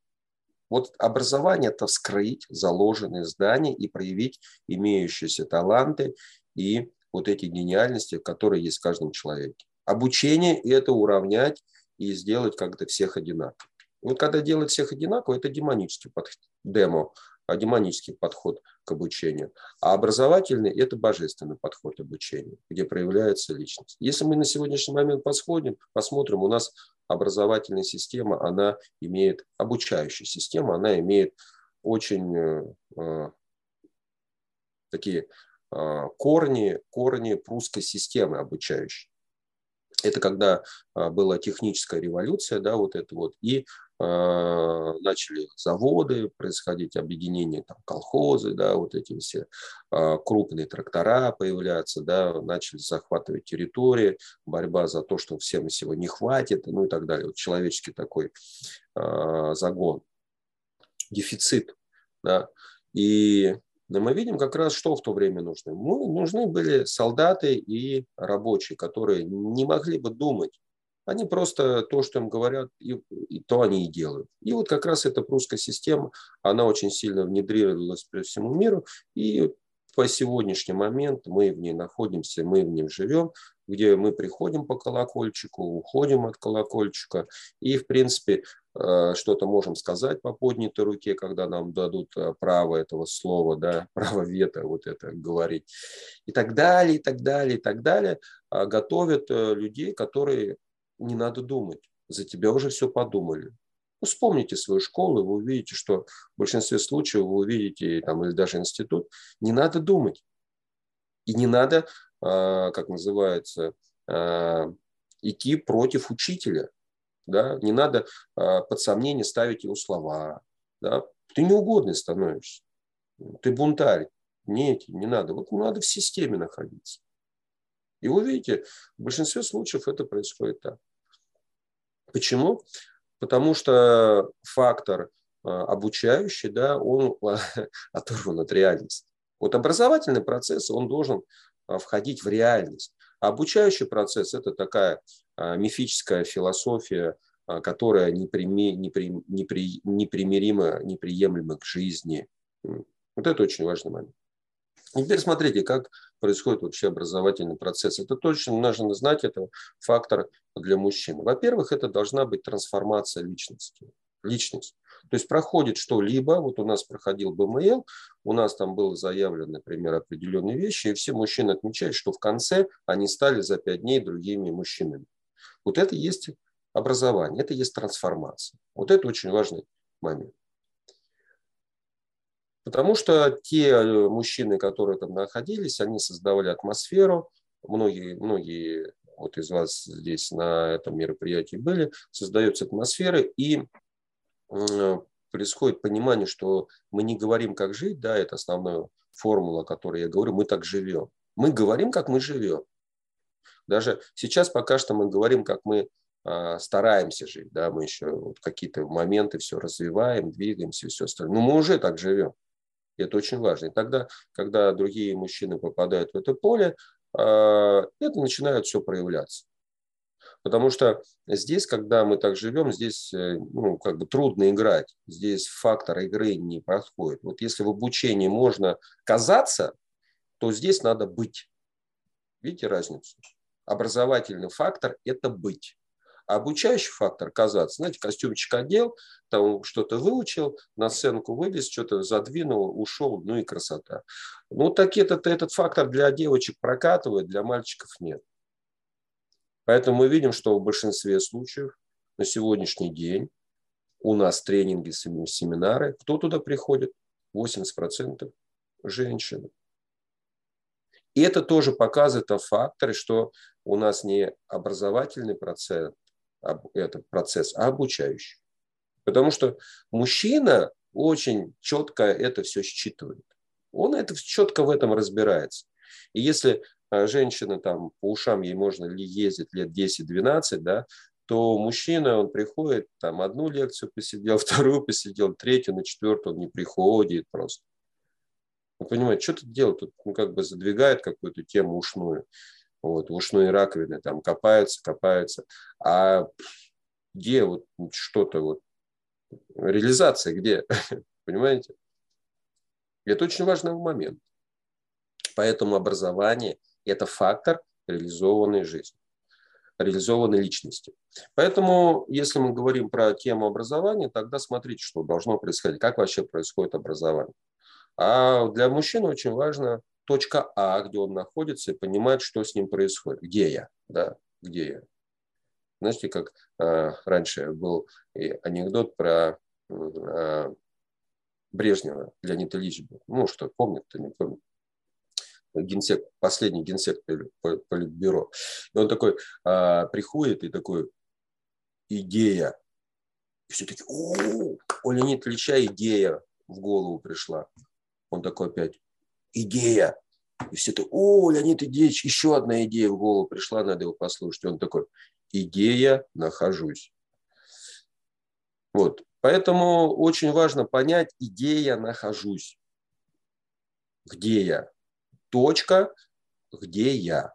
[0.71, 6.15] Вот образование– это вскрыть заложенные здания и проявить имеющиеся таланты
[6.55, 9.65] и вот эти гениальности, которые есть в каждом человеке.
[9.85, 11.63] Обучение– это уравнять
[11.97, 13.71] и сделать как-то всех одинаково.
[14.03, 17.13] Вот когда делать всех одинаково, это демонический подход, демо,
[17.57, 19.53] демонический подход к обучению.
[19.81, 23.97] А образовательный– это божественный подход к обучению, где проявляется личность.
[24.01, 26.73] Если мы на сегодняшний момент посмотрим, посмотрим, у нас
[27.07, 31.35] образовательная система, она имеет, обучающая система, она имеет
[31.83, 32.65] очень э,
[32.97, 33.31] э
[34.91, 35.27] такие
[35.71, 39.11] э, корни, корни прусской системы обучающей.
[40.03, 40.63] Это когда
[40.95, 43.65] э, была техническая революция, да, вот это вот, и а,
[43.99, 49.47] начали заводы происходить, объединения, там, колхозы, да, вот эти все
[49.91, 56.07] а, крупные трактора появляться, да, начали захватывать территории, борьба за то, что всем всего не
[56.07, 57.27] хватит, ну и так далее.
[57.27, 58.31] Вот человеческий такой
[58.95, 60.03] а, загон,
[61.11, 61.75] дефицит,
[62.23, 62.49] да,
[62.93, 63.57] и
[63.89, 65.73] мы видим как раз, что в то время нужно.
[65.73, 70.61] Ну, нужны были солдаты и рабочие, которые не могли бы думать
[71.09, 74.29] они просто то, что им говорят, и, и то они и делают.
[74.43, 76.11] И вот как раз эта прусская система,
[76.43, 78.85] она очень сильно внедрилась по всему миру.
[79.15, 79.51] И
[79.97, 83.33] по сегодняшний момент мы в ней находимся, мы в ней живем,
[83.67, 87.27] где мы приходим по колокольчику, уходим от колокольчика.
[87.61, 88.43] И, в принципе,
[88.79, 93.89] э, что-то можем сказать по поднятой руке, когда нам дадут э, право этого слова, да,
[93.95, 95.65] право вето вот это говорить.
[96.27, 98.19] И так далее, и так далее, и так далее.
[98.51, 100.59] А готовят э, людей, которые
[100.99, 101.81] не надо думать.
[102.09, 103.53] За тебя уже все подумали.
[104.01, 106.07] Ну, вспомните свою школу, вы увидите, что
[106.37, 109.09] в большинстве случаев вы увидите, там, или даже институт,
[109.41, 110.25] не надо думать.
[111.25, 111.87] И не надо,
[112.21, 113.73] а, как называется,
[114.09, 114.73] а,
[115.21, 116.71] идти против учителя.
[117.27, 117.59] Да?
[117.61, 118.07] Не надо
[118.37, 120.41] а, под сомнение ставить его слова.
[120.81, 121.05] Да?
[121.35, 122.63] Ты неугодный становишься.
[123.43, 124.09] Ты бунтарь.
[124.47, 125.35] Нет, не надо.
[125.35, 127.01] Вот надо в системе находиться.
[128.01, 128.65] И вы видите,
[128.97, 130.79] в большинстве случаев это происходит так.
[132.13, 132.63] Почему?
[133.19, 135.11] Потому что фактор
[135.45, 137.17] а, обучающий, да, он
[137.93, 139.07] оторван от реальности.
[139.41, 141.23] Вот образовательный процесс, он должен
[141.67, 142.95] а, входить в реальность.
[143.21, 145.01] А обучающий процесс– это такая
[145.37, 147.17] а, мифическая философия,
[147.63, 152.29] которая неприми, непри, непри, непримирима, неприемлема к жизни.
[152.63, 154.15] Вот это очень важный момент.
[154.95, 157.99] И теперь смотрите, как происходит вообще образовательный процесс.
[157.99, 159.49] Это точно нужно знать, это
[159.81, 161.19] фактор для мужчин.
[161.19, 163.91] Во-первых, это должна быть трансформация личности.
[164.23, 164.75] Личность.
[165.11, 167.87] То есть проходит что-либо, вот у нас проходил БМЛ,
[168.25, 172.67] у нас там было заявлено, например, определенные вещи, и все мужчины отмечают, что в конце
[172.85, 175.05] они стали за пять дней другими мужчинами.
[175.65, 176.31] Вот это есть
[176.73, 178.59] образование, это есть трансформация.
[178.75, 179.65] Вот это очень важный
[180.01, 180.33] момент.
[182.69, 187.31] Потому что те э, мужчины, которые там находились, они создавали атмосферу.
[187.67, 193.63] Многие, многие вот из вас здесь на этом мероприятии были, создается атмосфера, и
[195.31, 200.09] происходит понимание, что мы не говорим, как жить, да, это основная формула, о которой я
[200.09, 201.09] говорю, мы так живем.
[201.37, 202.65] Мы говорим, как мы живем.
[203.67, 205.89] Даже сейчас пока что мы говорим, как мы
[206.25, 211.39] а, стараемся жить, да, мы еще вот какие-то моменты все развиваем, двигаемся и все остальное.
[211.39, 212.35] Но мы уже так живем.
[212.99, 213.67] И это очень важно.
[213.67, 216.77] И тогда, когда другие мужчины попадают в это поле,
[217.17, 219.45] а, это начинает все проявляться.
[220.43, 224.95] Потому что здесь, когда мы так живем, здесь э, ну, как бы трудно играть.
[225.07, 227.23] Здесь фактор игры не проходит.
[227.23, 229.75] Вот если в обучении можно казаться,
[230.39, 231.51] то здесь надо быть.
[232.41, 233.17] Видите разницу?
[233.65, 235.77] Образовательный фактор– это быть.
[236.29, 238.95] Обучающий фактор казаться, знаете, костюмчик одел,
[239.31, 244.03] там что-то выучил, на сценку вылез, что-то задвинул, ушел, ну и красота.
[244.51, 248.21] Ну так этот, этот фактор для девочек прокатывает, для мальчиков нет.
[249.65, 251.73] Поэтому мы видим, что в большинстве случаев
[252.19, 253.31] на сегодняшний день
[254.01, 255.97] у нас тренинги, семинары.
[256.01, 256.93] Кто туда приходит?
[257.35, 258.31] 80%
[258.85, 259.49] женщины.
[261.15, 263.33] И это тоже показывает о факторе, что
[263.65, 265.95] у нас не образовательный процесс,
[266.75, 268.39] этот процесс, а обучающий.
[269.05, 269.57] Потому что
[269.91, 273.25] мужчина очень четко это все считывает.
[273.73, 275.67] Он это четко в этом разбирается.
[276.13, 280.87] И если а, женщина там по ушам ей можно ли ездить лет 10-12, да,
[281.27, 286.49] то мужчина, он приходит, там одну лекцию посидел, вторую посидел, третью, на четвертую он не
[286.49, 287.65] приходит просто.
[288.79, 292.25] Он понимает, что тут делать, тут ну, как бы задвигает какую-то тему ушную
[292.83, 295.45] вот, в ушной раковины там копаются, копаются.
[295.85, 296.27] А
[297.15, 298.61] где вот что-то вот,
[299.57, 300.65] реализация где,
[301.25, 301.75] понимаете?
[303.05, 304.19] Это очень важный момент.
[305.35, 308.99] Поэтому образование– это фактор реализованной жизни,
[309.79, 310.93] реализованной личности.
[311.35, 316.75] Поэтому, если мы говорим про тему образования, тогда смотрите, что должно происходить, как вообще происходит
[316.75, 317.35] образование.
[317.97, 322.67] А для мужчины очень важно точка А, где он находится, и понимает, что с ним
[322.67, 323.21] происходит.
[323.21, 323.69] Где я?
[323.89, 324.83] Да, где я?
[325.83, 327.87] Знаете, как э, раньше был
[328.43, 329.39] анекдот про
[329.69, 330.55] э,
[331.53, 333.03] Брежнева, Леонид Ильич был.
[333.07, 334.41] Ну, что, помнит, кто не помнит.
[335.55, 337.05] Генсек, последний генсек
[337.69, 338.31] политбюро.
[338.75, 340.91] И он такой э, приходит и такой,
[341.91, 342.59] идея.
[343.51, 347.47] И все таки о, у Леонида Ильича идея в голову пришла.
[348.11, 348.81] Он такой опять,
[349.33, 349.97] идея.
[350.53, 354.45] И все такие, о, Леонид Ильич, еще одна идея в голову пришла, надо его послушать.
[354.45, 354.87] Он такой,
[355.33, 356.93] идея, нахожусь.
[358.73, 359.03] Вот.
[359.21, 362.59] Поэтому очень важно понять, где я нахожусь.
[364.05, 364.71] Где я?
[365.31, 365.93] Точка,
[366.53, 367.33] где я.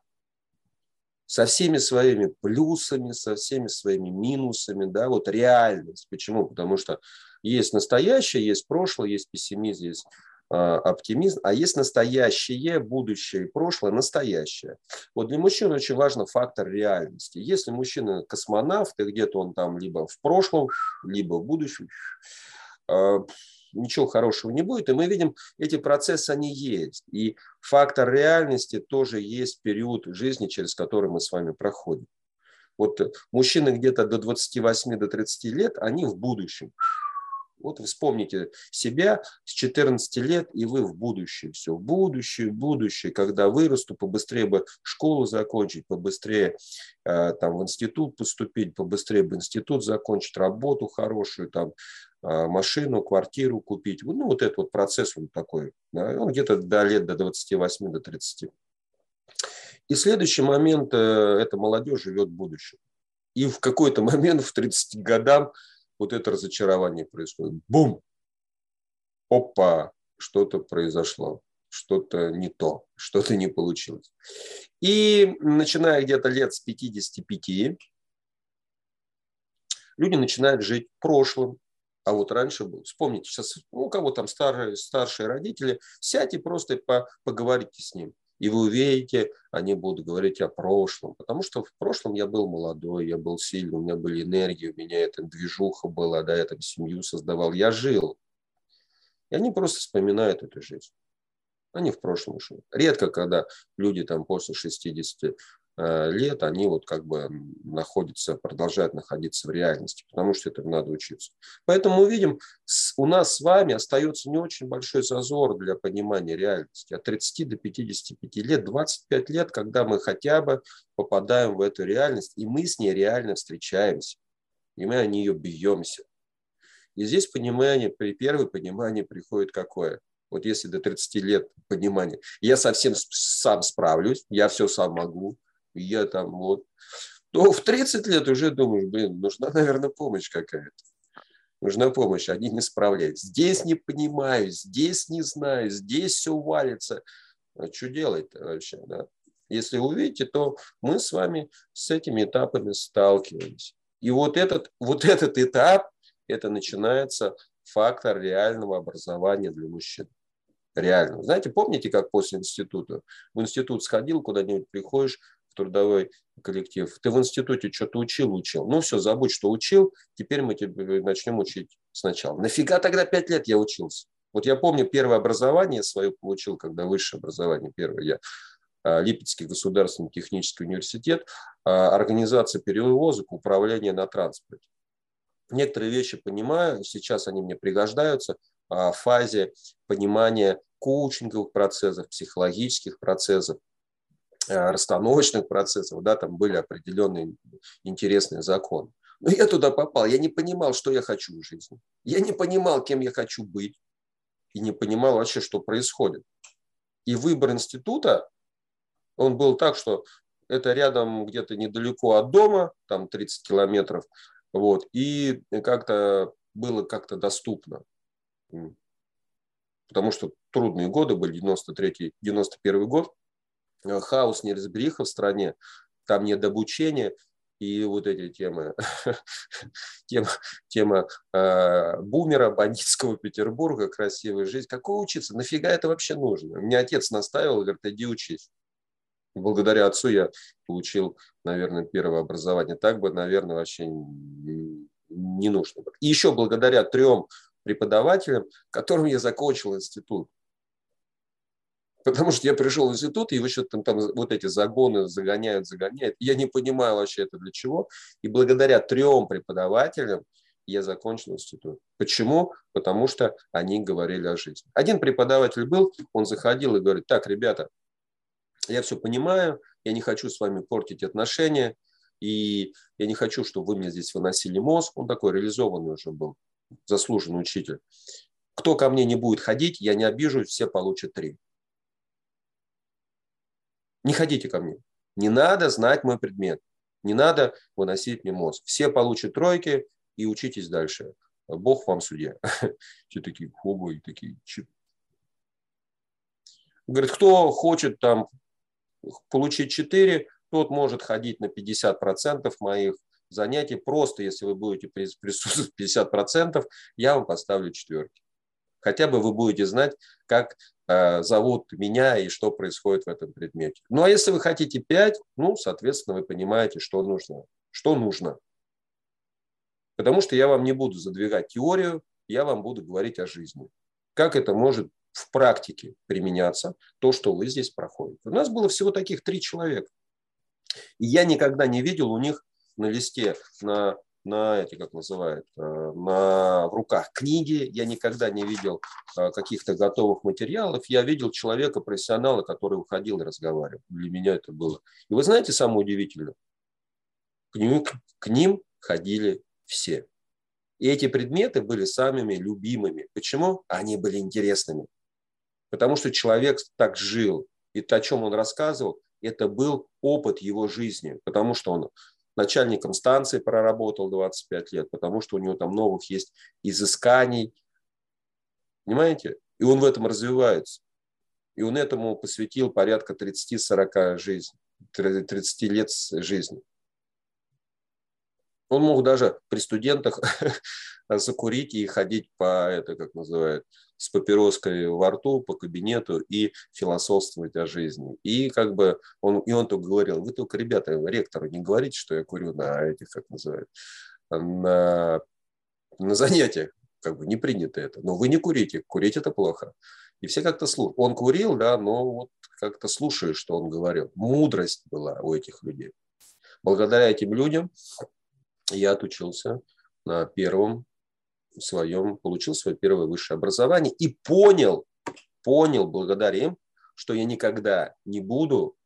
[1.26, 6.08] Со всеми своими плюсами, со всеми своими минусами, да, вот реальность.
[6.10, 6.48] Почему?
[6.48, 7.00] Потому что
[7.42, 10.06] есть настоящее, есть прошлое, есть пессимизм, есть
[10.54, 14.78] оптимизм, а есть настоящее, будущее и прошлое, настоящее.
[15.16, 17.40] Вот для мужчин очень важен фактор реальности.
[17.40, 20.70] Если мужчина космонавт, и где-то он там либо в прошлом,
[21.04, 21.88] либо в будущем,
[22.88, 23.26] а,
[23.74, 24.90] ничего хорошего не будет.
[24.90, 27.04] И мы видим, эти процессы, они есть.
[27.12, 32.06] И фактор реальности тоже есть период жизни, через который мы с вами проходим.
[32.78, 33.00] Вот
[33.32, 36.72] мужчины где-то до 28-30 до 30 лет, они в будущем.
[37.64, 41.52] Вот вспомните себя с 14 лет, и вы в будущее.
[41.52, 46.58] Все, в будущее, будущее, когда вырасту, побыстрее бы школу закончить, побыстрее
[47.06, 51.74] э, там, в институт поступить, побыстрее бы институт закончить, работу хорошую, там,
[52.22, 54.04] э, машину, квартиру купить.
[54.04, 55.72] Ну, вот этот вот процесс он такой.
[55.92, 58.50] Да, он где-то до лет до 28, до 30.
[59.90, 62.78] И следующий момент, э, эта молодежь живет в будущем.
[63.36, 65.52] И в какой-то момент, в 30 годам,
[66.00, 67.62] вот это разочарование происходит.
[67.68, 68.02] Бум!
[69.30, 69.92] Опа!
[70.18, 74.14] Что-то произошло, что-то не то, что-то не получилось.
[74.80, 77.78] И начиная где-то лет с 55,
[79.98, 81.58] люди начинают жить прошлым,
[82.06, 82.84] а вот раньше был.
[82.84, 88.14] Вспомните, сейчас ну, у кого там старые, старшие родители, сядьте просто по, поговорите с ним.
[88.40, 93.08] И вы увидите, они будут говорить о прошлом, потому что в прошлом я был молодой,
[93.08, 96.60] я был сильный, у меня были энергии, у меня эта движуха была, да, я там
[96.60, 98.18] семью создавал, я жил.
[99.30, 100.92] И они просто вспоминают эту жизнь.
[101.72, 102.66] Они в прошлом живут.
[102.72, 103.46] Редко, когда
[103.78, 105.36] люди там после 60 Э,
[105.78, 107.28] лет, они вот как бы
[107.64, 111.32] находятся, продолжают находиться в реальности, потому что этому надо учиться.
[111.66, 112.40] Поэтому мы видим,
[112.98, 116.94] у нас с вами остается не очень большой зазор для понимания реальности.
[116.94, 120.62] От 30 до 55 лет, 25 лет, когда мы хотя бы
[120.96, 124.18] попадаем в эту реальность, и мы с ней реально встречаемся,
[124.78, 126.04] и мы о нее бьемся.
[126.96, 130.00] И здесь понимание, при первое понимание приходит какое?
[130.30, 135.38] Вот если до 30 лет понимание, я совсем сам справлюсь, я все сам могу,
[135.74, 136.64] я там вот,
[137.32, 140.72] то в 30 лет уже думаешь, блин, нужна, наверное, помощь какая-то.
[141.62, 143.28] Нужна помощь, они не справляются.
[143.28, 147.02] Здесь не понимаю, здесь не знаю, здесь все валится.
[147.58, 149.08] А что делать-то вообще, да?
[149.50, 153.76] Если увидите, то мы с вами с этими этапами сталкивались.
[154.02, 155.90] И вот этот, вот этот этап,
[156.28, 160.08] это начинается фактор реального образования для мужчин.
[160.76, 161.24] Реально.
[161.24, 163.02] Знаете, помните, как после института?
[163.34, 165.20] В институт сходил, куда-нибудь приходишь,
[165.54, 166.90] трудовой коллектив.
[167.02, 168.68] Ты в институте что-то учил, учил.
[168.68, 172.40] Ну все, забудь, что учил, теперь мы тебе начнем учить сначала.
[172.40, 174.08] Нафига тогда пять лет я учился?
[174.34, 178.20] Вот я помню, первое образование свое получил, когда высшее образование первое я
[178.84, 181.28] а, Липецкий государственный технический университет,
[181.64, 184.66] а, организация перевозок, управление на транспорте.
[185.52, 188.36] Некоторые вещи понимаю, сейчас они мне пригождаются
[188.70, 189.54] а, в фазе
[189.88, 193.58] понимания коучинговых процессов, психологических процессов,
[194.48, 197.36] расстановочных процессов, да, там были определенные
[197.84, 198.92] интересные законы.
[199.20, 201.80] Но я туда попал, я не понимал, что я хочу в жизни.
[202.04, 203.80] Я не понимал, кем я хочу быть.
[204.54, 206.24] И не понимал вообще, что происходит.
[207.06, 208.30] И выбор института,
[209.16, 210.04] он был так, что
[210.48, 214.06] это рядом где-то недалеко от дома, там 30 километров,
[214.52, 217.82] вот, и как-то было как-то доступно.
[219.88, 223.23] Потому что трудные годы были, 93-й, 91 год, Э,
[223.86, 225.56] хаос, неразбериха в стране,
[226.06, 227.14] там нет обучения,
[227.60, 228.74] и вот эти темы,
[230.06, 230.28] тема,
[230.68, 234.68] тема э, бумера, бандитского Петербурга, красивая жизнь.
[234.68, 235.36] Какой учиться?
[235.36, 236.60] Нафига это вообще нужно?
[236.60, 238.50] Мне отец наставил, говорит, иди учись.
[239.36, 240.30] Благодаря отцу я
[240.68, 242.76] получил, наверное, первое образование.
[242.76, 245.84] Так бы, наверное, вообще не нужно.
[246.02, 247.28] И еще благодаря трем
[247.64, 250.28] преподавателям, которым я закончил институт.
[252.04, 256.16] Потому что я пришел в институт, и что-то там, там вот эти загоны загоняют, загоняют.
[256.20, 257.88] Я не понимаю вообще это для чего.
[258.22, 260.24] И благодаря трем преподавателям
[260.66, 261.80] я закончил институт.
[261.98, 262.54] Почему?
[262.74, 264.70] Потому что они говорили о жизни.
[264.74, 267.70] Один преподаватель был, он заходил и говорит, так, ребята,
[268.68, 271.76] я все понимаю, я не хочу с вами портить отношения,
[272.22, 274.94] и я не хочу, чтобы вы мне здесь выносили мозг.
[274.96, 276.36] Он такой реализованный уже был,
[276.86, 277.80] заслуженный учитель.
[278.56, 281.38] Кто ко мне не будет ходить, я не обижусь, все получат три.
[284.04, 284.78] Не ходите ко мне.
[285.16, 286.60] Не надо знать мой предмет.
[287.04, 288.64] Не надо выносить мне мозг.
[288.66, 291.14] Все получат тройки и учитесь дальше.
[291.48, 292.36] Бог вам судья.
[293.08, 294.68] Все такие хобы, такие чип.
[296.88, 298.28] Говорит, кто хочет там
[299.30, 302.96] получить 4, тот может ходить на 50% моих
[303.30, 303.76] занятий.
[303.76, 306.64] Просто если вы будете присутствовать 50%,
[306.98, 308.22] я вам поставлю четверки.
[308.80, 309.96] Хотя бы вы будете знать,
[310.26, 313.82] как зовут меня и что происходит в этом предмете.
[313.90, 317.44] Ну а если вы хотите 5, ну, соответственно, вы понимаете, что нужно.
[317.72, 318.38] Что нужно.
[319.96, 323.70] Потому что я вам не буду задвигать теорию, я вам буду говорить о жизни.
[324.14, 328.20] Как это может в практике применяться, то, что вы здесь проходите.
[328.26, 329.88] У нас было всего таких три человека.
[330.98, 332.44] И я никогда не видел у них
[332.78, 337.70] на листе, на, на эти, как называют, э, на, в руках книги.
[337.72, 338.82] Я никогда не видел
[339.18, 340.86] э, каких-то готовых материалов.
[340.88, 343.82] Я видел человека, профессионала, который уходил и разговаривал.
[343.90, 344.80] Для меня это было.
[345.10, 346.36] И вы знаете, самое удивительное?
[347.52, 347.84] К ним,
[348.20, 350.08] к ним ходили все.
[350.80, 353.08] И эти предметы были самыми любимыми.
[353.14, 353.64] Почему?
[353.68, 354.88] Они были интересными.
[355.70, 357.48] Потому что человек так жил.
[357.74, 361.20] И то, о чем он рассказывал, это был опыт его жизни.
[361.24, 361.90] Потому что он
[362.36, 367.54] начальником станции проработал 25 лет, потому что у него там новых есть изысканий.
[368.86, 369.36] Понимаете?
[369.60, 370.82] И он в этом развивается.
[371.56, 374.60] И он этому посвятил порядка 30-40 жизней,
[374.92, 376.62] 30 лет жизни.
[378.70, 380.20] Он мог даже при студентах
[381.10, 383.66] закурить и ходить по, это как называют,
[383.98, 388.18] с папироской во рту по кабинету и философствовать о жизни.
[388.24, 392.16] И как бы он, и он только говорил, вы только, ребята, ректору не говорите, что
[392.16, 393.70] я курю на этих, как называют,
[394.30, 395.22] на,
[396.00, 396.72] на занятиях.
[397.02, 398.00] Как бы не принято это.
[398.02, 398.82] Но вы не курите.
[398.88, 399.74] Курить это плохо.
[400.22, 400.96] И все как-то слушают.
[400.98, 404.10] Он курил, да, но вот как-то слушаю, что он говорил.
[404.16, 405.92] Мудрость была у этих людей.
[406.64, 407.72] Благодаря этим людям
[408.76, 409.62] я отучился
[410.06, 410.86] на первом
[411.60, 414.86] своем, получил свое первое высшее образование и понял,
[415.44, 416.56] понял благодаря
[416.96, 418.78] что я никогда не буду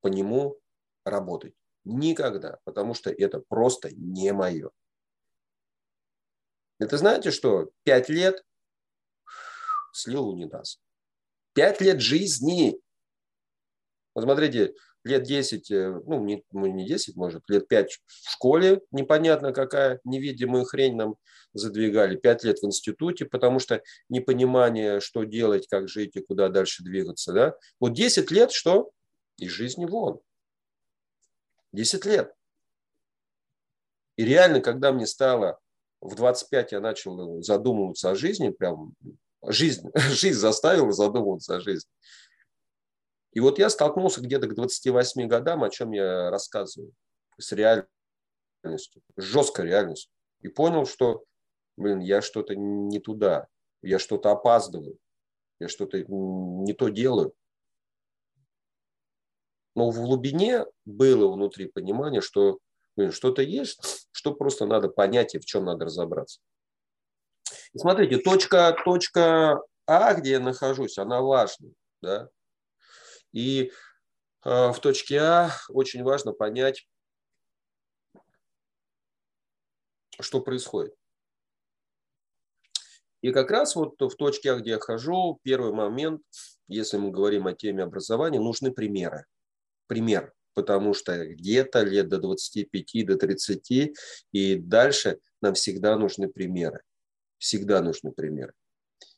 [0.00, 0.58] по нему
[1.04, 1.54] работать.
[1.84, 4.70] Никогда, потому что это просто не мое.
[6.78, 7.70] Это знаете что?
[7.84, 8.44] Пять лет
[9.92, 10.80] слил унитаз.
[11.54, 12.80] Пять лет жизни.
[14.14, 14.74] Вот смотрите,
[15.06, 20.00] лет 10, э, ну не, ну, не 10, может, лет 5 в школе, непонятно какая,
[20.04, 21.16] невидимую хрень нам
[21.52, 26.82] задвигали, 5 лет в институте, потому что непонимание, что делать, как жить и куда дальше
[26.82, 27.32] двигаться.
[27.32, 27.56] Да?
[27.80, 28.90] Вот 10 лет что?
[29.38, 30.20] Из жизни вон.
[31.72, 32.32] 10 лет.
[34.16, 35.58] И реально, когда мне стало
[36.00, 38.94] в 25, я начал задумываться о жизни, прям
[39.46, 41.90] жизнь, жизнь заставила задумываться о жизни.
[43.36, 46.94] И вот я столкнулся где-то к 28 годам, о чем я рассказываю,
[47.38, 50.10] с реальностью, с жесткой реальностью.
[50.40, 51.22] И понял, что,
[51.76, 53.46] блин, я что-то не туда,
[53.82, 54.96] я что-то опаздываю,
[55.60, 57.34] я что-то не то делаю.
[59.74, 62.58] Но в глубине было внутри понимание, что
[62.96, 66.40] блин, что-то есть, что просто надо понять и в чем надо разобраться.
[67.74, 71.68] И смотрите, точка, точка А, где я нахожусь, она важна.
[72.00, 72.30] Да?
[73.36, 73.70] И
[74.46, 76.88] э, в точке А очень важно понять,
[80.18, 80.94] что происходит.
[83.20, 86.22] И как раз вот в точке А, где я хожу, первый момент,
[86.66, 89.26] если мы говорим о теме образования, нужны примеры.
[89.86, 93.92] Пример, потому что где-то лет до 25, до 30
[94.32, 96.80] и дальше нам всегда нужны примеры.
[97.36, 98.54] Всегда нужны примеры.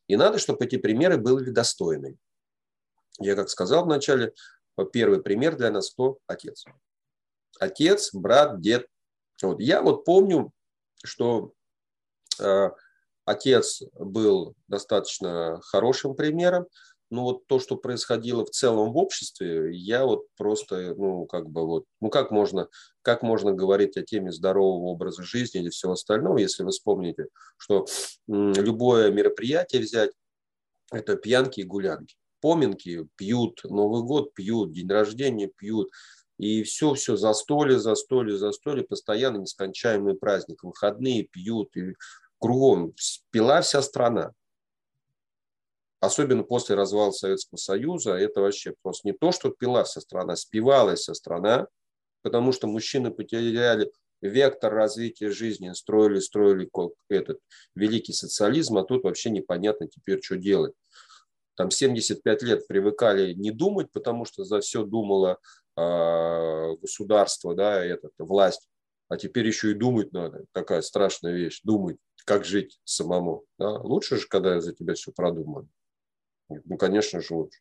[0.09, 2.19] И надо, чтобы эти примеры были достойны.
[3.21, 4.33] Я как сказал вначале,
[4.93, 6.19] первый пример для нас кто?
[6.27, 6.65] Отец.
[7.59, 8.87] Отец, брат, дед.
[9.43, 9.61] Вот.
[9.61, 10.53] Я вот помню,
[11.03, 11.53] что
[12.41, 12.71] э,
[13.25, 16.67] отец был достаточно хорошим примером,
[17.11, 21.67] но вот то, что происходило в целом в обществе, я вот просто, ну, как бы
[21.67, 22.69] вот, ну, как можно,
[23.03, 27.87] как можно говорить о теме здорового образа жизни или всего остального, если вы вспомните, что
[28.27, 30.11] любое мероприятие взять,
[30.93, 35.91] это пьянки и гулянки поминки пьют, Новый год пьют, день рождения пьют.
[36.39, 41.95] И все-все за застолье, застолье, застолье, постоянно нескончаемый праздник, выходные пьют, и
[42.39, 42.95] кругом
[43.31, 44.33] пила вся страна.
[46.01, 51.01] Особенно после развала Советского Союза, это вообще просто не то, что пила вся страна, спивалась
[51.01, 51.67] вся страна,
[52.23, 56.71] потому что мужчины потеряли вектор развития жизни, строили, строили
[57.09, 57.41] этот
[57.75, 60.75] великий социализм, а тут вообще непонятно теперь, что делать.
[61.59, 65.39] Там 75 лет привыкали не думать, потому что за все думало
[65.77, 68.69] э, государство, да, этот, власть,
[69.09, 70.45] а теперь еще и думать надо.
[70.53, 73.45] Такая страшная вещь, думать, как жить самому.
[73.59, 73.71] Да?
[73.81, 75.67] Лучше же, когда за тебя все продумано.
[76.49, 77.59] Ну, конечно же, лучше.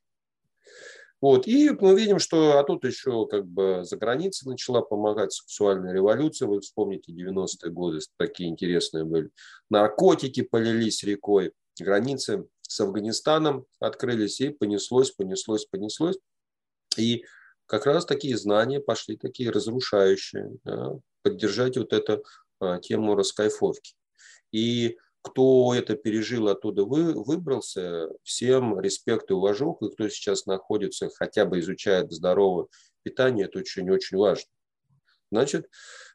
[1.20, 1.48] Вот.
[1.48, 6.48] И мы видим, что а тут еще как бы за границей начала помогать сексуальная революция.
[6.48, 9.32] Вы вспомните, 90-е годы такие интересные были.
[9.72, 11.54] Наркотики полились рекой.
[11.80, 16.18] Границы с Афганистаном открылись и понеслось, понеслось, понеслось.
[16.98, 17.26] И
[17.66, 22.24] как раз такие знания пошли, такие разрушающие, да, поддержать вот эту
[22.60, 23.96] а, тему раскайфовки.
[24.52, 31.10] И кто это пережил, оттуда вы, выбрался, всем респект и уважух, и кто сейчас находится,
[31.10, 32.68] хотя бы изучает здоровое
[33.04, 34.50] питание, это очень-очень важно.
[35.32, 35.70] Значит,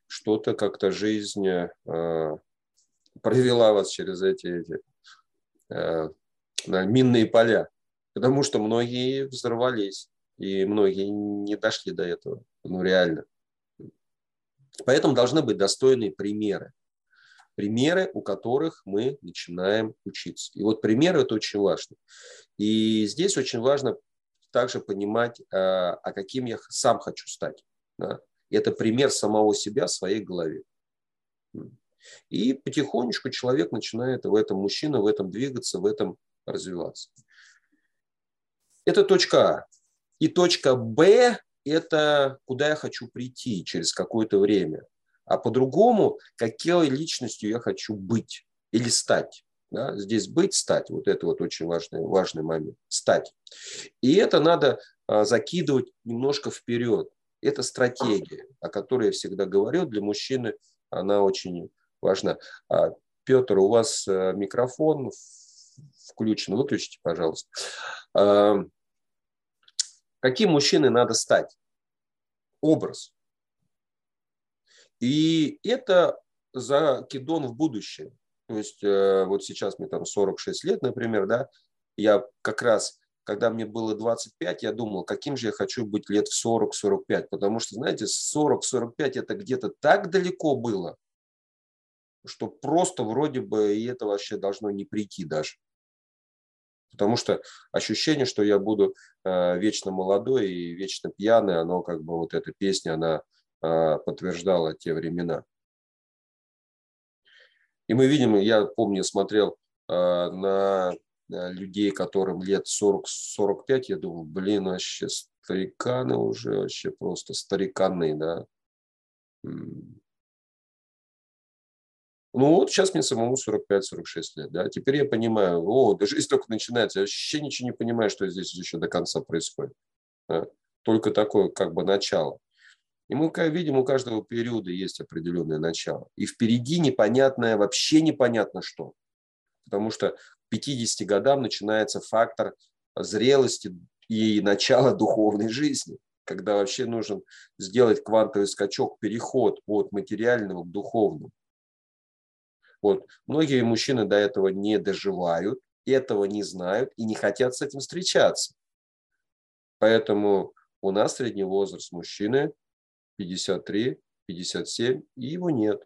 [0.07, 1.69] что-то как-то жизнь э,
[3.21, 4.79] провела вас через эти, эти
[5.71, 6.09] э,
[6.67, 7.69] минные поля,
[8.15, 10.09] потому что многие взорвались,
[10.39, 13.25] и многие не дошли до этого, ну реально.
[14.87, 16.73] Поэтому должны быть достойные примеры
[17.55, 20.51] примеры, у которых мы начинаем учиться.
[20.55, 21.97] И вот примеры– это очень важно.
[22.59, 23.97] И здесь очень важно
[24.51, 27.65] также понимать, а, а каким я сам хочу стать.
[27.99, 28.21] Да?
[28.51, 30.63] Это пример самого себя в своей голове.
[32.29, 37.11] И потихонечку человек начинает в этом, мужчина в этом двигаться, в этом развиваться.
[38.85, 39.67] Это точка А.
[40.19, 44.87] И точка Б– это куда я хочу прийти через какое-то время
[45.25, 49.45] а по-другому, какой личностью я хочу быть или стать.
[49.71, 49.97] Да?
[49.97, 53.33] Здесь быть, стать, вот это вот очень важный, важный момент, стать.
[54.01, 57.09] И это надо а, закидывать немножко вперед.
[57.41, 60.55] Это стратегия, о которой я всегда говорю, для мужчины
[60.91, 61.71] она очень
[62.03, 62.39] важна.
[62.69, 62.91] А,
[63.25, 65.11] Петр, у вас а, микрофон
[66.13, 67.49] включен, выключите, пожалуйста.
[70.21, 71.57] Каким мужчиной надо стать?
[72.61, 73.13] Образ.
[75.01, 76.21] И это
[76.53, 78.13] закидон в будущее.
[78.47, 81.49] То есть э, вот сейчас мне там 46 лет, например, да,
[81.97, 86.29] я как раз, когда мне было 25, я думал, каким же я хочу быть лет
[86.29, 90.97] в 40-45, потому что, знаете, 40-45 это где-то так далеко было,
[92.25, 95.57] что просто вроде бы и это вообще должно не прийти даже.
[96.93, 97.41] Потому что
[97.73, 102.53] ощущение, что я буду э, вечно молодой и вечно пьяный, оно как бы вот эта
[102.53, 103.23] песня, она
[103.63, 105.45] а, подтверждала те времена.
[107.87, 109.57] И мы видим, я помню, смотрел
[109.89, 110.95] а, на
[111.29, 118.47] людей, которым лет 40-45, я думаю, блин, вообще стариканы уже, вообще просто стариканы, да.
[122.35, 126.47] Ну вот сейчас мне самому 45-46 лет, да, теперь я понимаю, о, да жизнь только
[126.49, 129.75] начинается, я вообще ничего не понимаю, что здесь еще до конца происходит.
[130.29, 130.47] Да?
[130.83, 132.39] Только такое как бы начало.
[133.09, 136.09] И мы видим, у каждого периода есть определенное начало.
[136.17, 138.95] И впереди непонятное, вообще непонятно что.
[139.67, 140.17] Потому что к
[140.49, 142.55] 50 годам начинается фактор
[142.97, 143.77] зрелости
[144.09, 147.23] и начала духовной жизни, когда вообще нужен
[147.59, 151.31] сделать квантовый скачок, переход от материального к духовному.
[152.83, 153.07] Вот.
[153.27, 158.55] Многие мужчины до этого не доживают, этого не знают и не хотят с этим встречаться.
[159.79, 162.53] Поэтому у нас средний возраст мужчины
[163.17, 165.83] 53, 57, и его нет.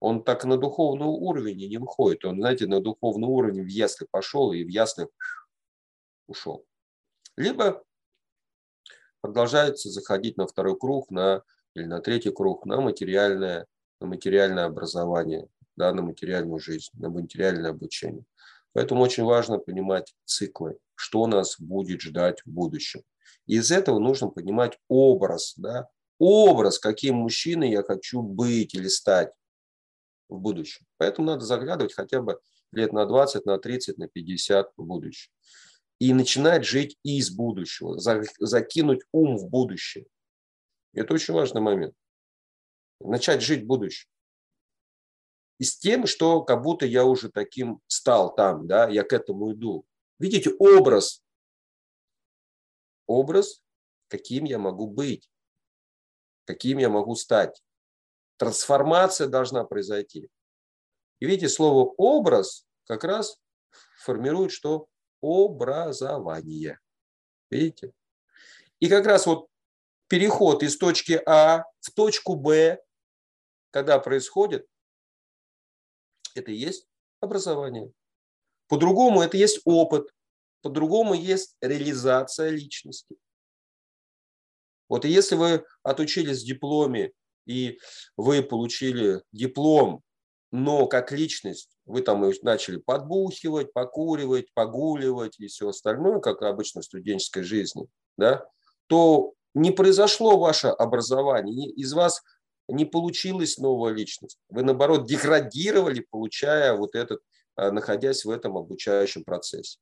[0.00, 2.24] Он так на духовный уровень не выходит.
[2.24, 5.08] Он, знаете, на духовный уровень в ясли пошел и в ясли
[6.26, 6.64] ушел.
[7.36, 7.84] Либо
[9.20, 11.42] продолжается заходить на второй круг на,
[11.74, 13.66] или на третий круг на материальное,
[14.00, 15.48] на материальное образование,
[15.80, 18.26] да, на материальную жизнь, на материальное обучение.
[18.74, 23.02] Поэтому очень важно понимать циклы, что нас будет ждать в будущем.
[23.46, 29.32] И из этого нужно понимать образ, да, образ, каким мужчиной я хочу быть или стать
[30.28, 30.84] в будущем.
[30.98, 32.38] Поэтому надо заглядывать хотя бы
[32.72, 35.32] лет на 20, на 30, на 50 в будущее.
[35.98, 40.04] И начинать жить из будущего, закинуть ум в будущее.
[40.92, 41.94] Это очень важный момент.
[43.00, 44.10] Начать жить в будущем.
[45.60, 49.52] И с тем, что как будто я уже таким стал там, да, я к этому
[49.52, 49.84] иду.
[50.18, 51.22] Видите, образ.
[53.06, 53.62] Образ,
[54.08, 55.30] каким я могу быть
[56.50, 57.62] каким я могу стать.
[58.36, 60.28] Трансформация должна произойти.
[61.20, 63.40] И видите, слово «образ» как раз
[64.04, 64.88] формирует что?
[65.22, 66.80] Образование.
[67.50, 67.92] Видите?
[68.80, 69.48] И как раз вот
[70.08, 72.82] переход из точки А в точку Б,
[73.70, 74.66] когда происходит,
[76.36, 76.86] это и есть
[77.20, 77.92] образование.
[78.68, 80.08] По-другому это есть опыт,
[80.62, 83.16] по-другому есть реализация личности.
[84.88, 87.12] Вот и если вы отучились в дипломе,
[87.46, 87.78] и
[88.16, 90.02] вы получили диплом,
[90.52, 96.84] но как личность вы там начали подбухивать, покуривать, погуливать и все остальное, как обычно в
[96.84, 98.44] студенческой жизни, да,
[98.88, 102.22] то не произошло ваше образование, из вас
[102.70, 104.38] не получилась новая личность.
[104.48, 107.20] Вы, наоборот, деградировали, получая вот этот,
[107.56, 109.78] а, находясь в этом обучающем процессе.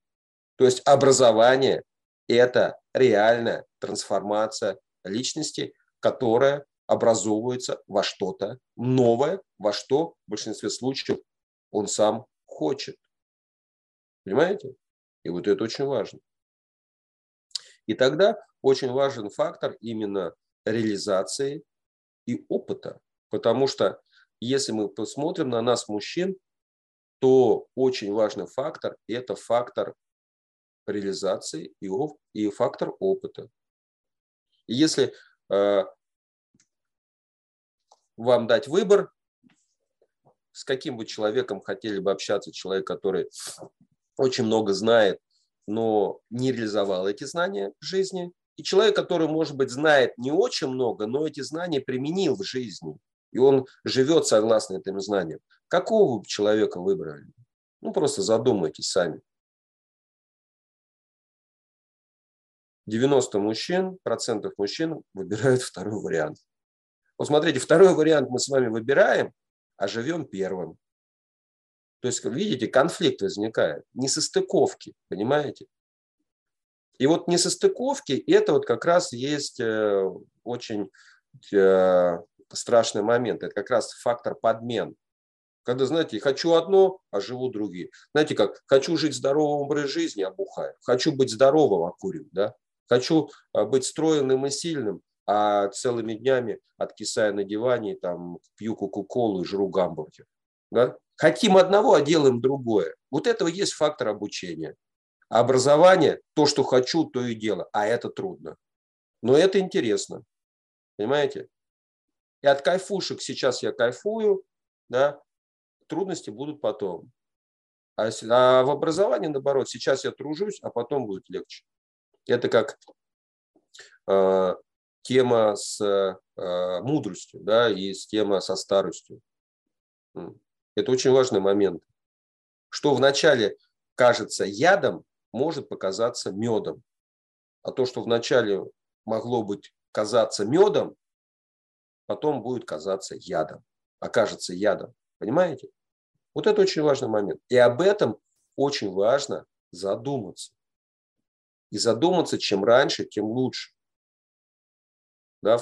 [0.56, 1.82] То есть образование–
[2.28, 11.18] это реальная трансформация личности, которая образовывается во что-то новое, во что в большинстве случаев
[11.70, 12.96] он сам хочет.
[14.24, 14.74] Понимаете?
[15.22, 16.18] И вот это очень важно.
[17.86, 20.34] И тогда очень важен фактор именно
[20.64, 21.62] реализации
[22.28, 23.00] и опыта.
[23.30, 24.00] Потому что
[24.40, 26.36] если мы посмотрим на нас, мужчин,
[27.18, 29.94] то очень важный фактор– это фактор
[30.86, 31.90] реализации и,
[32.34, 33.48] и фактор опыта.
[34.66, 35.12] Если
[35.50, 35.84] э,
[38.16, 39.10] вам дать выбор,
[40.52, 43.28] с каким бы человеком хотели бы общаться, человек, который
[44.16, 45.20] очень много знает,
[45.66, 50.66] но не реализовал эти знания в жизни, и человек, который, может быть, знает не очень
[50.66, 52.98] много, но эти знания применил в жизни,
[53.30, 55.38] и он живет согласно этим знаниям.
[55.68, 57.26] Какого бы человека выбрали?
[57.80, 59.22] Ну, просто задумайтесь сами.
[62.86, 66.38] 90 мужчин, процентов мужчин выбирают второй вариант.
[67.16, 69.32] Вот смотрите, второй вариант мы с вами выбираем,
[69.76, 70.78] а живем первым.
[72.00, 75.66] То есть, видите, конфликт возникает, несостыковки, понимаете?
[76.98, 80.04] И вот несостыковки– это вот как раз есть э,
[80.44, 80.90] очень
[81.52, 82.18] э,
[82.52, 83.42] страшный момент.
[83.42, 84.96] Это как раз фактор подмен.
[85.62, 87.90] Когда, знаете, хочу одно, а живу другие.
[88.14, 90.74] Знаете, как хочу жить здоровым образ жизни, а бухаю.
[90.82, 92.26] Хочу быть здоровым, а курю.
[92.32, 92.54] Да?
[92.88, 99.42] Хочу а, быть стройным и сильным, а целыми днями откисая на диване, там, пью кока-колу
[99.42, 100.24] и жру гамбургер.
[100.70, 100.96] Да?
[101.16, 102.94] Хотим одного, а делаем другое.
[103.10, 104.74] Вот этого есть фактор обучения.
[105.28, 107.68] А образование, то, что хочу, то и дело.
[107.72, 108.56] А это трудно.
[109.22, 110.22] Но это интересно.
[110.96, 111.48] Понимаете?
[112.42, 114.44] И от кайфушек сейчас я кайфую,
[114.88, 115.20] да,
[115.86, 117.10] трудности будут потом.
[117.96, 121.64] А, а в образовании, наоборот, сейчас я тружусь, а потом будет легче.
[122.26, 122.78] Это как
[124.06, 124.54] э,
[125.02, 129.20] тема с э, мудростью, да, и с тема со старостью.
[130.14, 131.82] Это очень важный момент.
[132.70, 133.56] Что вначале
[133.96, 136.82] кажется ядом, может показаться медом.
[137.62, 138.64] А то, что вначале
[139.04, 140.96] могло быть казаться медом,
[142.06, 143.62] потом будет казаться ядом.
[144.00, 144.94] Окажется ядом.
[145.18, 145.68] Понимаете?
[146.34, 147.40] Вот это очень важный момент.
[147.48, 148.18] И об этом
[148.56, 150.52] очень важно задуматься.
[151.70, 153.72] И задуматься, чем раньше, тем лучше.
[155.42, 155.58] Да?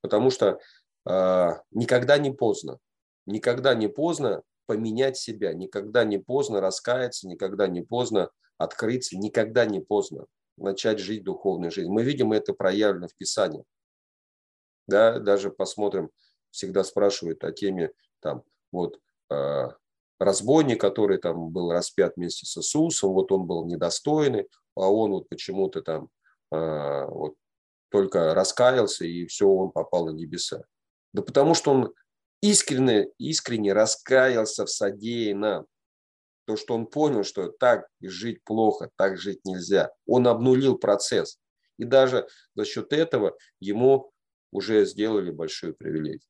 [0.00, 0.60] Потому что
[1.08, 2.78] э, никогда не поздно.
[3.26, 9.80] Никогда не поздно поменять себя, никогда не поздно раскаяться, никогда не поздно открыться, никогда не
[9.80, 10.26] поздно
[10.58, 11.94] начать жить духовной жизнью.
[11.94, 13.64] Мы видим это проявлено в Писании.
[14.86, 16.10] Да, даже посмотрим,
[16.50, 19.00] всегда спрашивают о теме там, вот,
[19.30, 19.68] э,
[20.18, 25.30] разбойник, который там был распят вместе с Иисусом, вот он был недостойный, а он вот
[25.30, 26.10] почему-то там
[26.52, 27.36] э, вот,
[27.88, 30.64] только раскаялся, и все, он попал на небеса.
[31.14, 31.94] Да потому что он
[32.40, 35.66] искренне, искренне раскаялся в содеянном.
[36.44, 39.90] То, что он понял, что так жить плохо, так жить нельзя.
[40.06, 41.38] Он обнулил процесс.
[41.76, 44.12] И даже за счет этого ему
[44.50, 46.22] уже сделали большую привилегию.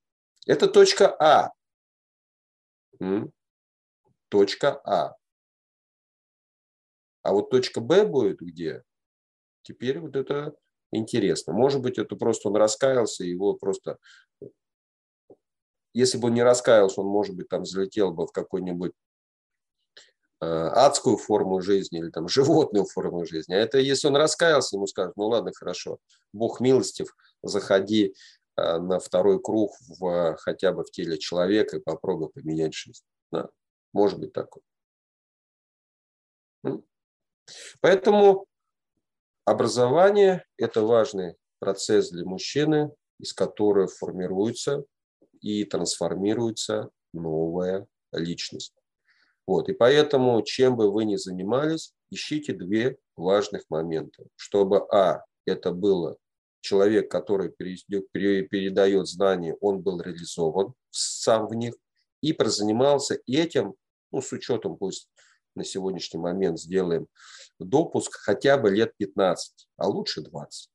[0.46, 1.52] Это точка А.
[4.28, 5.14] Точка А.
[7.22, 8.82] А вот точка Б будет где?
[9.62, 10.54] Теперь вот это
[10.90, 11.52] интересно.
[11.52, 13.98] Может быть, это просто он раскаялся, его просто...
[15.98, 18.92] Если бы он не раскаялся, он, может быть, там залетел бы в какой-нибудь
[20.40, 23.54] э, адскую форму жизни или там животную форму жизни.
[23.54, 25.98] А это если он раскаялся, ему скажут, ну ладно, хорошо,
[26.32, 28.14] Бог милостив, заходи
[28.56, 33.02] э, на второй круг в, хотя бы в теле человека и попробуй поменять жизнь.
[33.32, 33.48] Да?
[33.92, 34.62] Может быть такое.
[37.80, 38.46] Поэтому
[39.48, 44.84] Образование– это важный процесс для мужчины, из которого формируется
[45.40, 48.74] и трансформируется новая личность.
[49.46, 54.24] Вот, и поэтому, чем бы вы ни занимались, ищите две важных момента.
[54.36, 56.18] Чтобы, а, это было
[56.60, 61.74] человек, который передает знания, он был реализован сам в них
[62.20, 63.74] и прозанимался этим,
[64.12, 65.08] ну, с учетом, пусть
[65.54, 67.08] на сегодняшний момент сделаем
[67.58, 70.70] допуск хотя бы лет 15, а лучше 20.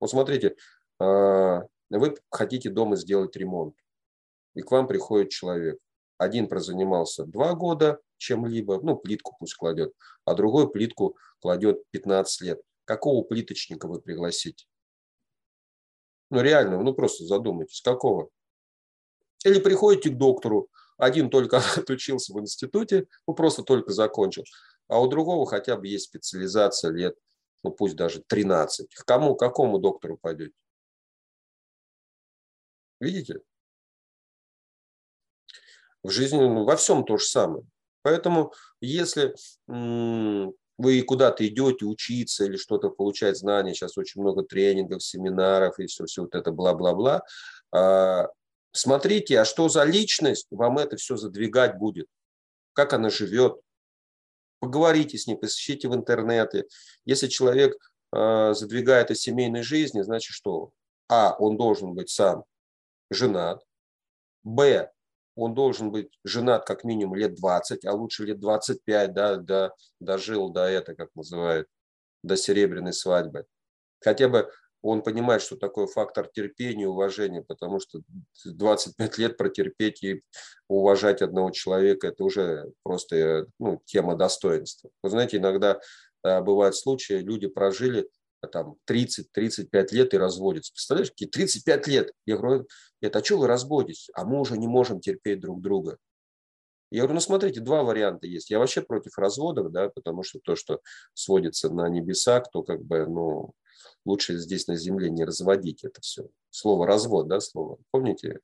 [0.00, 0.56] Вот смотрите,
[0.98, 3.74] а, вы хотите дома сделать ремонт,
[4.54, 5.78] и к вам приходит человек.
[6.18, 9.92] Один прозанимался два года чем-либо, ну, плитку пусть кладет,
[10.24, 12.60] а другой плитку кладет 15 лет.
[12.84, 14.66] Какого плиточника вы пригласите?
[16.30, 18.30] Ну, реально, ну, просто задумайтесь, какого?
[19.44, 24.44] Или приходите к доктору, один только отучился в институте, ну, просто только закончил,
[24.88, 27.16] а у другого хотя бы есть специализация лет,
[27.62, 28.94] ну, пусть даже 13.
[28.94, 30.54] К кому, к какому доктору пойдете?
[33.00, 33.40] Видите?
[36.02, 37.64] В жизни, ну, во всем то же самое.
[38.02, 39.34] Поэтому, если
[39.66, 46.04] вы куда-то идете учиться или что-то получать знания, сейчас очень много тренингов, семинаров и все,
[46.04, 47.24] все вот это бла-бла-бла,
[47.72, 48.28] а,
[48.72, 52.06] смотрите, а что за личность вам это все задвигать будет,
[52.74, 53.58] как она живет,
[54.60, 56.66] поговорите с ней, посещите в интернете.
[57.04, 57.74] Если человек
[58.12, 60.70] а, задвигает о семейной жизни, значит что?
[61.08, 62.44] А, он должен быть сам
[63.10, 63.64] женат.
[64.42, 64.90] Б,
[65.34, 70.50] он должен быть женат как минимум лет 20, а лучше лет 25, да, да, дожил
[70.50, 71.68] до это, как называют,
[72.22, 73.46] до серебряной свадьбы.
[74.00, 74.50] Хотя бы
[74.82, 78.00] он понимает, что такое фактор терпения, уважения, потому что
[78.44, 80.22] 25 лет протерпеть и
[80.68, 84.90] уважать одного человека, это уже просто ну, тема достоинства.
[85.02, 85.80] Вы знаете, иногда
[86.22, 88.06] э, бывают случаи, люди прожили э,
[88.46, 90.72] там 30-35 лет и разводятся.
[90.72, 92.12] Представляешь, какие 35 лет?
[92.24, 92.66] Я говорю,
[93.00, 94.08] это а что вы разводитесь?
[94.14, 95.98] А мы уже не можем терпеть друг друга.
[96.90, 98.50] Я говорю, ну смотрите, два варианта есть.
[98.50, 100.80] Я вообще против разводов, да, потому что то, что
[101.14, 103.52] сводится на небесах, то как бы, ну,
[104.04, 106.28] лучше здесь на земле не разводить это все.
[106.50, 107.78] Слово развод, да, слово.
[107.90, 108.40] Помните,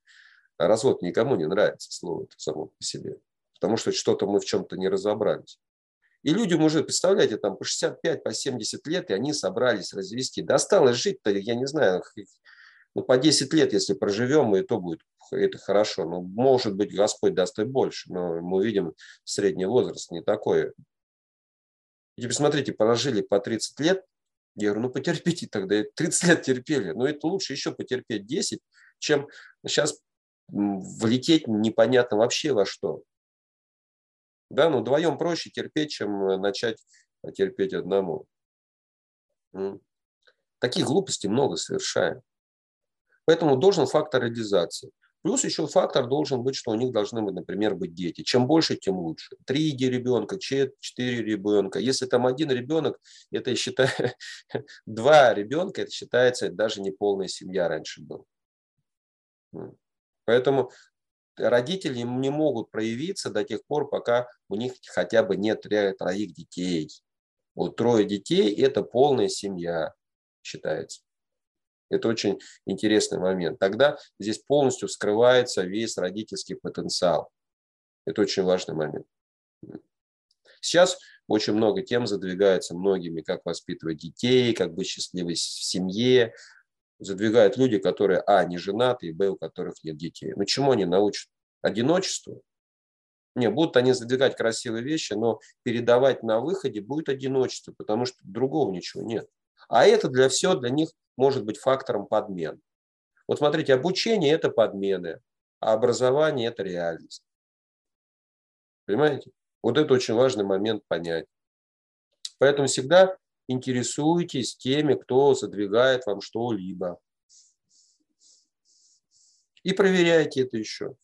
[0.59, 3.17] развод никому не нравится, слово само по себе.
[3.55, 5.61] Потому что что-то мы в чем-то не разобрались.
[6.23, 10.43] И людям уже, представляете, там по 65, по 70 лет, и они собрались развести.
[10.43, 12.03] Да осталось жить-то, я не знаю,
[12.95, 15.01] ну, по 10 лет, если проживем, и то будет
[15.31, 16.05] это хорошо.
[16.05, 18.95] Ну, может быть, Господь даст и больше, но мы видим,
[19.25, 20.73] средний возраст не такой.
[22.17, 24.05] И посмотрите, прожили по 30 лет,
[24.55, 28.61] я говорю, ну потерпите тогда, 30 лет терпели, но это лучше еще потерпеть 10,
[28.99, 29.29] чем
[29.67, 29.99] сейчас
[30.49, 33.03] влететь непонятно вообще во что.
[34.53, 36.85] Да, ну вдвоем проще терпеть, чем э, начать
[37.35, 38.27] терпеть одному.
[40.59, 42.21] Таких глупостей много совершаем.
[43.25, 44.91] Поэтому должен фактор реализации.
[45.23, 48.23] Плюс еще фактор должен быть, что у них должны, быть, например, быть дети.
[48.23, 49.37] Чем больше, тем лучше.
[49.47, 51.79] Три ребенка, четыре ребенка.
[51.79, 53.01] Если там один ребенок,
[53.31, 53.89] это я считаю,
[54.87, 58.25] два ребенка, это считается даже не полная семья раньше была.
[60.25, 60.71] Поэтому
[61.37, 65.63] родители не могут проявиться до тех пор, пока у них хотя бы нет
[65.99, 66.91] троих детей.
[67.55, 69.93] Вот трое детей– это полная семья
[70.43, 71.03] считается.
[71.91, 73.59] Это очень интересный момент.
[73.59, 77.31] Тогда здесь полностью вскрывается весь родительский потенциал.
[78.07, 79.07] Это очень важный момент.
[80.61, 86.35] Сейчас очень много тем задвигается многими, как воспитывать детей, как быть счастливой в семье.
[87.03, 90.33] Задвигают люди, которые, а, не женаты, и, б, у которых нет детей.
[90.37, 91.29] Ну, чему они научат?
[91.61, 92.43] Одиночеству?
[93.35, 98.71] Не, будут они задвигать красивые вещи, но передавать на выходе будет одиночество, потому что другого
[98.71, 99.29] ничего нет.
[99.69, 102.61] А это для всего для них может быть фактором подмен.
[103.27, 105.21] Вот смотрите, обучение– это подмены,
[105.61, 107.25] а образование– это реальность.
[108.87, 109.31] Понимаете?
[109.63, 111.27] Вот это очень важный момент понять.
[112.39, 113.17] Поэтому всегда
[113.53, 116.99] интересуйтесь теми, кто задвигает вам что-либо.
[119.63, 120.97] И проверяйте это еще.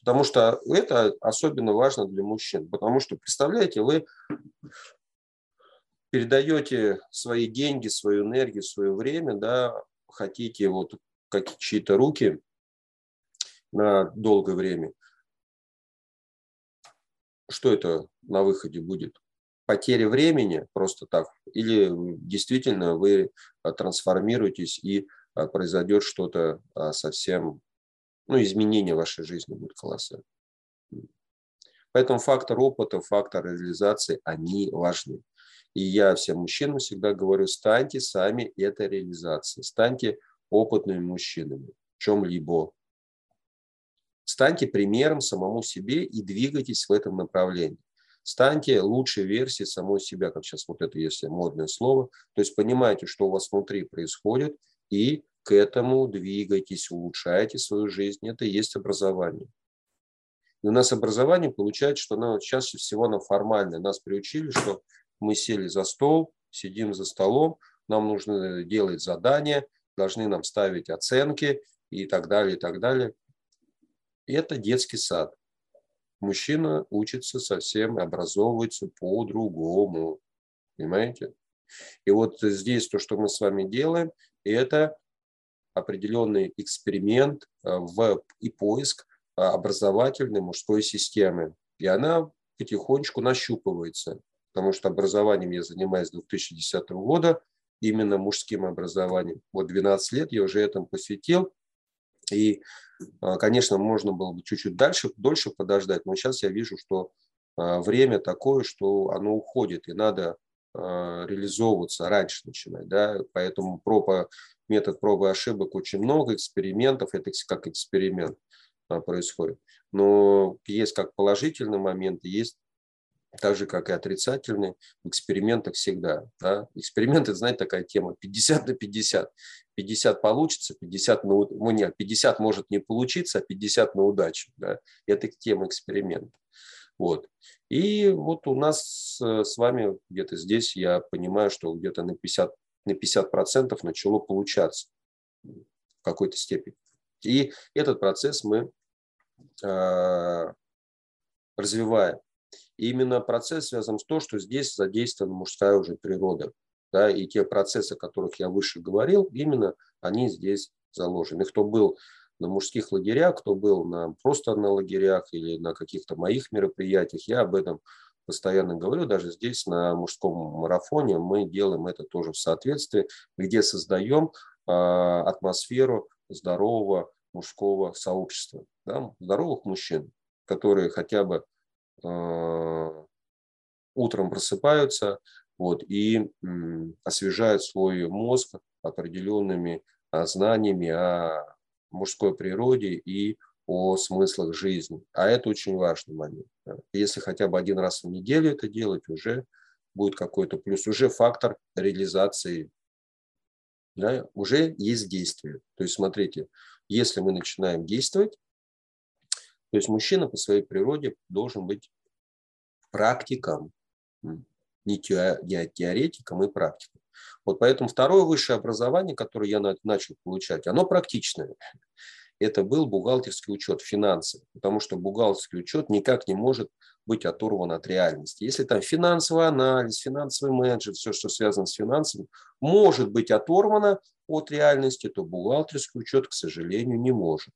[0.00, 2.68] Потому что это особенно важно для мужчин.
[2.68, 4.04] Потому что, представляете, вы
[6.10, 9.74] передаете свои деньги, свою энергию, свое время, да,
[10.08, 10.94] хотите вот
[11.28, 12.38] как чьи-то руки
[13.72, 14.92] на долгое время,
[17.50, 19.21] что это на выходе будет?
[19.66, 21.28] Потеря времени просто так?
[21.52, 21.88] Или
[22.18, 23.30] действительно вы
[23.62, 27.60] трансформируетесь и а, произойдет что-то а, совсем,
[28.26, 30.24] ну, изменение вашей жизни будет колоссальное.
[31.92, 35.22] Поэтому фактор опыта, фактор реализации, они важны.
[35.74, 40.18] И я всем мужчинам всегда говорю, станьте сами этой реализацией, станьте
[40.50, 42.72] опытными мужчинами в чем-либо.
[44.24, 47.78] Станьте примером самому себе и двигайтесь в этом направлении.
[48.22, 52.08] Станьте лучшей версией самой себя, как сейчас вот это есть модное слово.
[52.34, 54.56] То есть понимаете, что у вас внутри происходит,
[54.90, 58.28] и к этому двигайтесь, улучшайте свою жизнь.
[58.28, 59.48] Это и есть образование.
[60.62, 63.80] И у нас образование получается, что оно чаще всего оно формальное.
[63.80, 64.82] Нас приучили, что
[65.18, 67.58] мы сели за стол, сидим за столом,
[67.88, 69.66] нам нужно делать задания,
[69.96, 71.60] должны нам ставить оценки
[71.90, 73.14] и так далее, и так далее.
[74.26, 75.34] И это детский сад.
[76.22, 80.20] Мужчина учится совсем, образовывается по-другому.
[80.76, 81.34] Понимаете?
[82.04, 84.12] И вот здесь то, что мы с вами делаем,
[84.44, 84.96] это
[85.74, 89.04] определенный эксперимент э, в, и поиск
[89.36, 91.56] э, образовательной мужской системы.
[91.78, 94.20] И она потихонечку нащупывается,
[94.52, 97.42] потому что образованием я занимаюсь с 2010 года,
[97.80, 99.40] именно мужским образованием.
[99.52, 101.52] Вот 12 лет я уже этому посвятил.
[102.32, 102.62] И,
[103.00, 107.10] э, конечно, можно было бы чуть-чуть дальше, дольше подождать, но сейчас я вижу, что
[107.54, 110.38] время такое, что оно уходит, и надо
[110.74, 112.88] реализовываться раньше начинать.
[112.88, 113.18] Да?
[113.34, 114.30] Поэтому проба
[114.72, 118.38] метод пробы ошибок очень много, экспериментов, это как эксперимент
[118.88, 119.58] а, происходит.
[119.92, 122.56] Но есть как положительные моменты, есть
[123.40, 126.26] так же, как и отрицательные, в экспериментах всегда.
[126.40, 126.68] Да?
[126.74, 129.30] Эксперименты, знаете, такая тема, 50 на 50.
[129.74, 134.50] 50 получится, 50, на, ну нет, 50 может не получиться, а 50 на удачу.
[134.56, 134.78] Да?
[135.06, 136.30] Это тема эксперимента.
[136.98, 137.26] Вот.
[137.70, 142.52] И вот у нас с вами где-то здесь, я понимаю, что где-то на 50
[142.84, 144.88] на 50% начало получаться
[145.44, 146.76] в какой-то степени.
[147.24, 148.70] И этот процесс мы
[149.64, 150.52] э,
[151.56, 152.18] развиваем.
[152.82, 156.50] И именно процесс связан с тем, что здесь задействована мужская уже природа.
[156.92, 161.44] Да, и те процессы, о которых я выше говорил, именно они здесь заложены.
[161.44, 161.96] Кто был
[162.40, 167.42] на мужских лагерях, кто был на, просто на лагерях или на каких-то моих мероприятиях, я
[167.42, 167.78] об этом
[168.26, 173.06] постоянно говорю, даже здесь на мужском марафоне мы делаем это тоже в соответствии,
[173.38, 174.32] где создаем
[174.66, 180.10] а, атмосферу здорового мужского сообщества, да, здоровых мужчин,
[180.46, 181.51] которые хотя бы э,
[183.94, 185.18] утром просыпаются
[185.58, 186.30] вот, и
[187.04, 191.46] освежают свой мозг определенными а, знаниями о
[191.90, 195.02] мужской природе и о смыслах жизни.
[195.12, 196.46] А это очень важный момент.
[196.92, 199.44] Если хотя бы один раз в неделю это делать, уже
[199.94, 202.70] будет какой-то плюс, уже фактор реализации,
[203.94, 205.60] да, уже есть действие.
[205.76, 206.48] То есть смотрите,
[206.88, 208.36] если мы начинаем действовать,
[209.72, 211.90] то есть мужчина по своей природе должен быть
[212.92, 213.72] практиком,
[214.84, 217.00] не теоретиком и практиком.
[217.44, 221.56] Вот поэтому второе высшее образование, которое я начал получать, оно практичное
[222.44, 226.70] это был бухгалтерский учет, финансы, потому что бухгалтерский учет никак не может
[227.06, 228.44] быть оторван от реальности.
[228.44, 232.26] Если там финансовый анализ, финансовый менеджер, все, что связано с финансами,
[232.60, 237.52] может быть оторвано от реальности, то бухгалтерский учет, к сожалению, не может.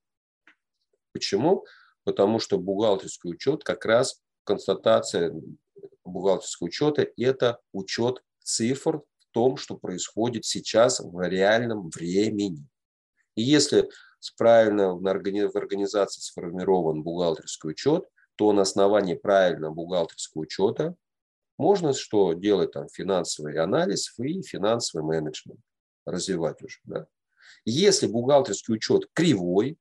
[1.13, 1.65] Почему?
[2.07, 5.35] Потому что бухгалтерский учет как раз констатация
[6.05, 12.65] бухгалтерского учета– это учет цифр в том, что происходит сейчас в реальном времени.
[13.35, 13.91] И если
[14.39, 18.05] правильно в организации сформирован бухгалтерский учет,
[18.37, 20.95] то на основании правильного бухгалтерского учета
[21.59, 25.59] можно что делать там финансовый анализ и финансовый менеджмент
[26.05, 26.79] развивать уже.
[26.85, 27.09] Да?
[27.65, 29.77] Если бухгалтерский учет кривой,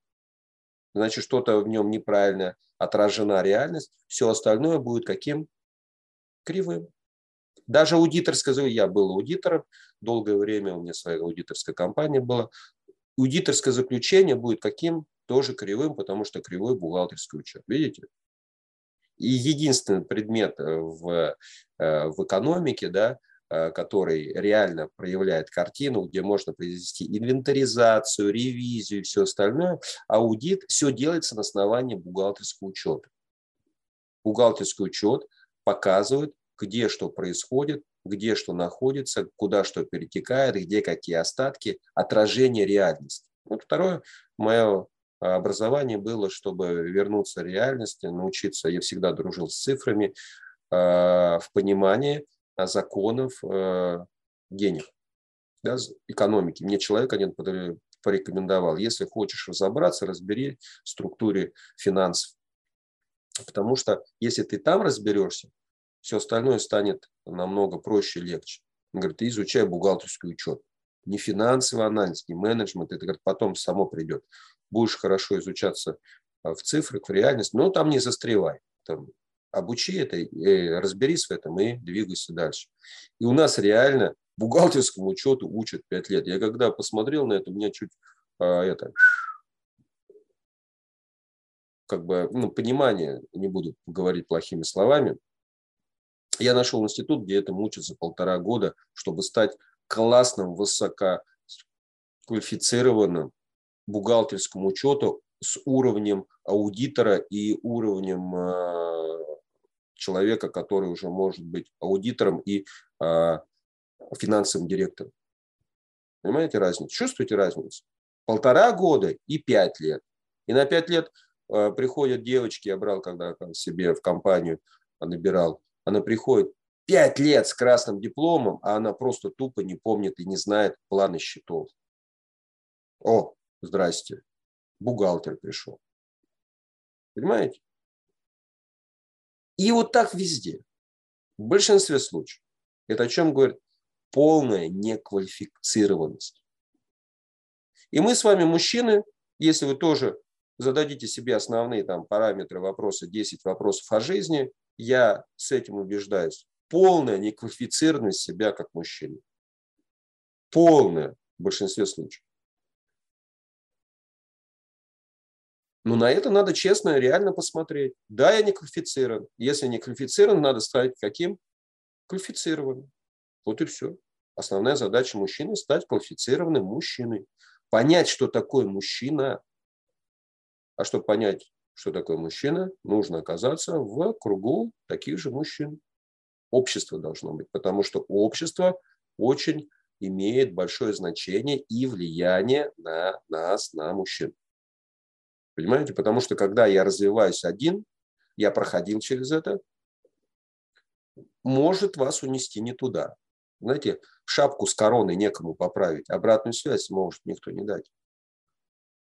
[0.95, 5.47] значит что-то в нем неправильно отражена реальность, все остальное будет каким?
[6.43, 6.87] Кривым.
[7.67, 9.65] Даже аудиторское, я был аудитором,
[10.01, 12.49] долгое время у меня своя аудиторская компания была,
[13.17, 15.05] аудиторское заключение будет каким?
[15.25, 17.63] Тоже кривым, потому что кривой бухгалтерский учет.
[17.67, 18.03] Видите?
[19.17, 21.35] И единственный предмет э, в,
[21.79, 23.17] э, в экономике, да,
[23.49, 31.35] который реально проявляет картину, где можно произвести инвентаризацию, ревизию и все остальное, аудит, все делается
[31.35, 33.09] на основании бухгалтерского учета.
[34.23, 35.27] Бухгалтерский учет
[35.63, 43.29] показывает, где что происходит, где что находится, куда что перетекает, где какие остатки, отражение реальности.
[43.45, 44.01] Вот второе
[44.37, 44.87] мое
[45.19, 50.13] образование было, чтобы вернуться к реальности, научиться, я всегда дружил с цифрами,
[50.71, 52.25] а, в понимании
[52.57, 54.05] законов э,
[54.49, 54.85] денег,
[55.63, 55.77] да,
[56.07, 56.63] экономики.
[56.63, 57.33] Мне человек один
[58.01, 62.35] порекомендовал, если хочешь разобраться, разбери в структуре финансов.
[63.45, 65.49] Потому что если ты там разберешься,
[66.01, 68.61] все остальное станет намного проще и легче.
[68.93, 70.61] Он говорит, ты изучай бухгалтерский учет.
[71.05, 74.23] Не финансовый анализ, не менеджмент, это говорит, потом само придет.
[74.71, 75.97] Будешь хорошо изучаться
[76.43, 78.59] а, в цифрах, в реальности, но там не застревай.
[78.83, 79.07] Там
[79.55, 82.67] обучи это, э, разберись в этом и двигайся дальше.
[83.19, 86.27] И у нас реально бухгалтерскому учету учат 5 лет.
[86.27, 87.91] Я когда посмотрел на это, у меня чуть
[88.39, 88.93] а, это
[91.87, 95.17] как бы ну, понимание, не буду говорить плохими словами,
[96.39, 99.55] я нашел институт, где этому учатся полтора года, чтобы стать
[99.87, 103.31] классным, высококвалифицированным
[103.87, 109.34] бухгалтерскому учету с уровнем аудитора и уровнем э,
[109.95, 112.65] человека, который уже может быть аудитором и
[113.03, 113.39] э,
[114.19, 115.11] финансовым директором.
[116.21, 116.93] Понимаете разницу?
[116.93, 117.83] Чувствуете разницу?
[118.25, 120.01] Полтора года и пять лет.
[120.47, 121.11] И на пять лет
[121.49, 124.59] э, приходят девочки, я брал когда там, себе в компанию,
[124.99, 126.51] набирал, она приходит
[126.85, 131.19] пять лет с красным дипломом, а она просто тупо не помнит и не знает планы
[131.19, 131.69] счетов.
[132.99, 134.21] О, здрасте,
[134.79, 135.79] бухгалтер пришел.
[137.13, 137.61] Понимаете?
[139.57, 140.61] И вот так везде.
[141.37, 142.41] В большинстве случаев.
[142.87, 143.57] Это о чем говорит
[144.11, 146.41] полная неквалифицированность.
[147.91, 149.03] И мы с вами, мужчины,
[149.39, 150.17] если вы тоже
[150.57, 156.47] зададите себе основные там параметры вопроса, 10 вопросов о жизни, я с этим убеждаюсь.
[156.69, 159.19] Полная неквалифицированность себя как мужчины.
[160.49, 162.23] Полная в большинстве случаев.
[165.85, 167.93] Но на это надо честно, реально посмотреть.
[168.09, 169.27] Да, я не квалифицирован.
[169.37, 171.37] Если не квалифицирован, надо стать каким?
[172.07, 172.91] Квалифицированным.
[173.45, 173.95] Вот и все.
[174.35, 177.27] Основная задача мужчины– стать квалифицированным мужчиной.
[177.69, 179.41] Понять, что такое мужчина.
[180.75, 185.79] А чтобы понять, что такое мужчина, нужно оказаться в кругу таких же мужчин.
[186.49, 188.81] Общество должно быть, потому что общество
[189.17, 189.69] очень
[189.99, 194.33] имеет большое значение и влияние на нас, на мужчин.
[195.55, 195.93] Понимаете?
[195.93, 197.85] Потому что когда я развиваюсь один,
[198.37, 199.59] я проходил через это,
[201.43, 203.15] может вас унести не туда.
[203.61, 207.89] Знаете, шапку с короной некому поправить, обратную связь может никто не дать.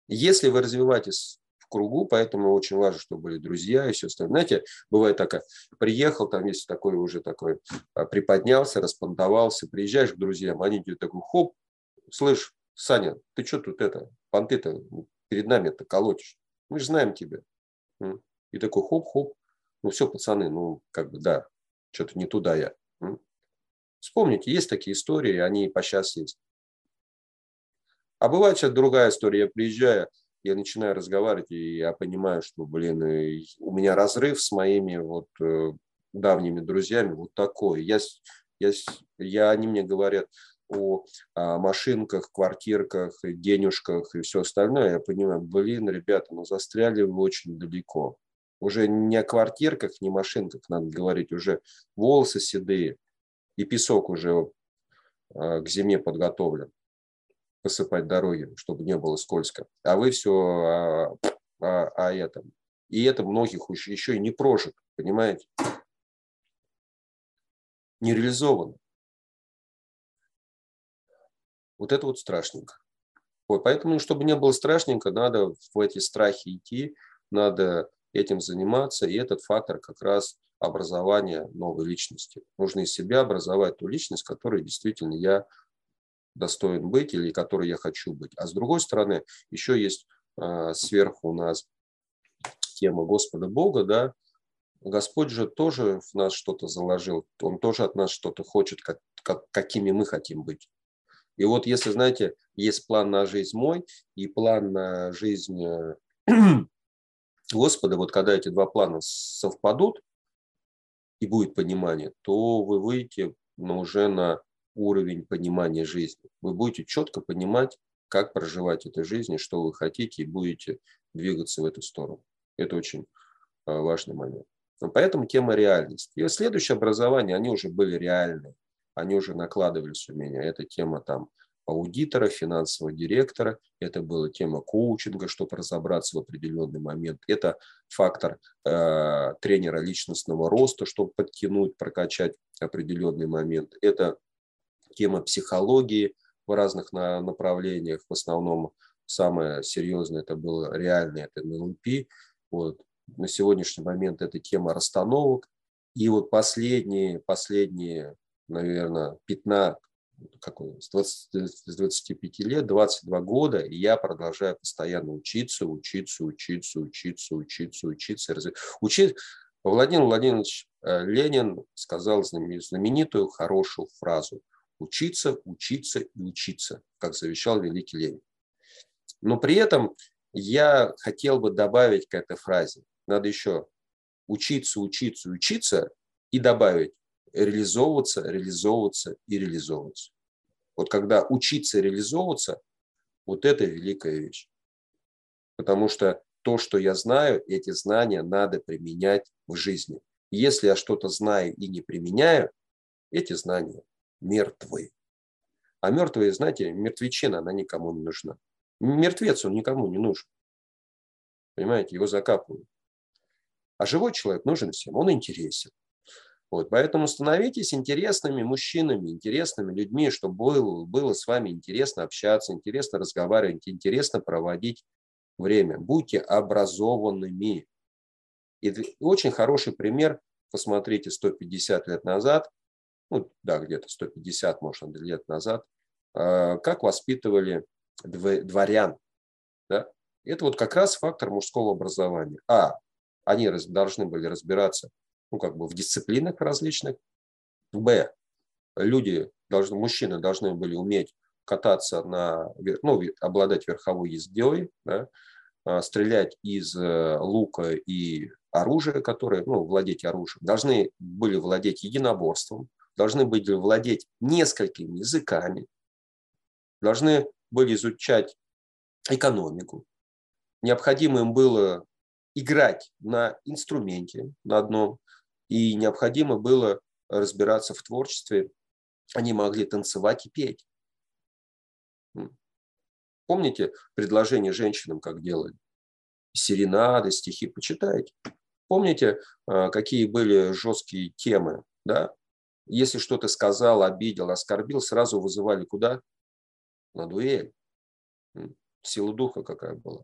[0.08, 4.46] Если вы развиваетесь в кругу, поэтому очень важно, чтобы были друзья и все остальное.
[4.46, 5.42] Знаете, бывает так,
[5.80, 7.60] приехал, там есть такой уже такой,
[7.94, 11.56] а, приподнялся, распонтовался, приезжаешь к друзьям, они тебе такой, хоп,
[12.12, 14.82] слышь, Саня, ты что тут это, понты-то
[15.34, 16.38] перед нами это колотишь.
[16.70, 17.40] Мы же знаем тебя.
[18.52, 19.34] И такой хоп-хоп.
[19.82, 21.48] Ну все, пацаны, ну как бы да,
[21.90, 22.76] что-то не туда я.
[24.00, 26.38] Вспомните, есть такие истории, они и по сейчас есть.
[28.20, 29.40] А бывает сейчас другая история.
[29.40, 30.08] Я приезжаю,
[30.44, 33.02] я начинаю разговаривать, и я понимаю, что, блин,
[33.60, 35.72] у меня разрыв с моими вот э,
[36.14, 37.84] давними друзьями вот такой.
[37.84, 37.98] Я,
[38.60, 38.72] я,
[39.18, 40.28] я, они мне говорят,
[40.70, 41.04] о,
[41.36, 47.58] о машинках, квартирках, денежках и все остальное, я понимаю, блин, ребята, ну застряли вы очень
[47.58, 48.18] далеко.
[48.60, 51.60] Уже не о квартирках, не машинках надо говорить, уже
[51.96, 52.98] волосы седые
[53.58, 54.50] и песок уже
[55.36, 56.72] а, к зиме подготовлен.
[57.62, 59.68] Посыпать дороги, чтобы не было скользко.
[59.84, 61.18] А вы все о,
[61.60, 62.52] о, о этом.
[62.90, 65.48] И это многих еще и не прожит, понимаете?
[68.02, 68.76] Не реализовано.
[71.84, 72.76] Вот это вот страшненько.
[73.50, 76.96] Вот, поэтому, чтобы не было страшненько, надо в эти страхи идти,
[77.30, 82.42] надо этим заниматься, и этот фактор как раз образования новой личности.
[82.58, 85.46] Нужно из себя образовать ту личность, которой действительно я
[86.36, 88.32] достоин быть или которой я хочу быть.
[88.38, 90.08] А с другой стороны, еще есть
[90.42, 91.68] э, сверху у нас
[92.76, 94.14] тема Господа Бога, да,
[94.80, 99.44] Господь же тоже в нас что-то заложил, Он тоже от нас что-то хочет, как, как,
[99.52, 100.70] какими мы хотим быть.
[101.38, 103.86] И вот если, знаете, есть план на жизнь мой
[104.16, 105.96] и план на жизнь э,
[107.52, 110.02] Господа, вот когда эти два плана совпадут
[111.20, 114.42] и будет понимание, то вы выйдете но уже на
[114.76, 116.30] уровень понимания жизни.
[116.42, 117.78] Вы будете четко понимать,
[118.08, 120.80] как проживать эту жизнь, что вы хотите, и будете
[121.14, 122.24] двигаться в эту сторону.
[122.58, 123.06] Это очень
[123.68, 124.46] э, важный момент.
[124.94, 126.20] Поэтому тема реальности.
[126.20, 128.56] И следующее образование, они уже были реальные
[128.96, 130.44] они уже накладывались у меня.
[130.44, 131.30] Это тема там
[131.66, 137.22] аудитора, финансового директора, это была тема коучинга, чтобы разобраться в определенный момент.
[137.28, 137.58] Это
[137.88, 143.76] фактор э, тренера личностного роста, чтобы подтянуть, прокачать определенный момент.
[143.82, 144.18] Это
[144.96, 146.16] тема психологии
[146.48, 148.04] в разных на, направлениях.
[148.10, 148.72] В основном
[149.06, 152.08] самое серьезное это было реальное, это НЛП.
[152.52, 152.82] Вот.
[153.18, 155.50] На сегодняшний момент это тема расстановок.
[155.96, 158.16] И вот последние, последние
[158.48, 159.78] наверное, 15,
[160.40, 166.80] какой, с, 20, с 25 лет, 22 года, и я продолжаю постоянно учиться, учиться, учиться,
[166.80, 168.52] учиться, учиться, учиться,
[168.82, 169.16] учить.
[169.64, 174.42] Владимир Владимирович э, Ленин сказал знаменитую хорошую фразу
[174.80, 178.22] «учиться, учиться и учиться», как завещал великий Ленин.
[179.22, 179.96] Но при этом
[180.34, 183.68] я хотел бы добавить к этой фразе, надо еще
[184.28, 185.90] учиться, учиться, учиться
[186.32, 186.92] и добавить
[187.34, 190.12] реализовываться, реализовываться и реализовываться.
[190.76, 192.62] Вот когда учиться реализовываться,
[193.26, 194.48] вот это великая вещь.
[195.56, 200.00] Потому что то, что я знаю, эти знания надо применять в жизни.
[200.32, 202.52] Если я что-то знаю и не применяю,
[203.12, 203.84] эти знания
[204.20, 204.92] мертвы.
[205.80, 208.38] А мертвые, знаете, мертвечина, она никому не нужна.
[208.80, 210.28] Мертвец, он никому не нужен.
[211.56, 212.68] Понимаете, его закапывают.
[213.78, 215.72] А живой человек нужен всем, он интересен.
[216.54, 223.00] Вот, поэтому становитесь интересными мужчинами, интересными людьми, чтобы было, было с вами интересно общаться, интересно
[223.00, 224.86] разговаривать, интересно проводить
[225.40, 225.80] время.
[225.80, 227.66] Будьте образованными.
[228.62, 230.20] И очень хороший пример,
[230.52, 232.48] посмотрите, 150 лет назад,
[233.10, 235.66] ну да, где-то 150, может, лет назад,
[236.14, 237.66] а, как воспитывали
[238.04, 239.00] дворян.
[239.72, 239.90] Да?
[240.24, 242.38] Это вот как раз фактор мужского образования.
[242.48, 242.76] А,
[243.26, 244.92] они должны были разбираться
[245.34, 246.96] ну, как бы в дисциплинах различных.
[247.72, 248.14] Б,
[248.76, 252.54] люди, должны, мужчины должны были уметь кататься на,
[252.84, 255.08] ну, обладать верховой ездой, да,
[255.66, 262.70] а, стрелять из э, лука и оружия, которое, ну, владеть оружием, должны были владеть единоборством,
[262.96, 265.66] должны были владеть несколькими языками,
[266.80, 268.38] должны были изучать
[269.10, 269.84] экономику.
[270.62, 271.86] Необходимо им было
[272.36, 275.00] играть на инструменте, на одном,
[275.54, 278.50] и необходимо было разбираться в творчестве.
[279.14, 280.66] Они могли танцевать и петь.
[283.28, 285.56] Помните предложение женщинам, как делали?
[286.34, 288.16] Серенады, стихи, почитайте.
[288.68, 291.64] Помните, а, какие были жесткие темы?
[291.86, 292.12] Да?
[292.66, 296.02] Если что-то сказал, обидел, оскорбил, сразу вызывали куда?
[296.96, 297.54] На дуэль.
[298.82, 300.04] Сила духа какая была.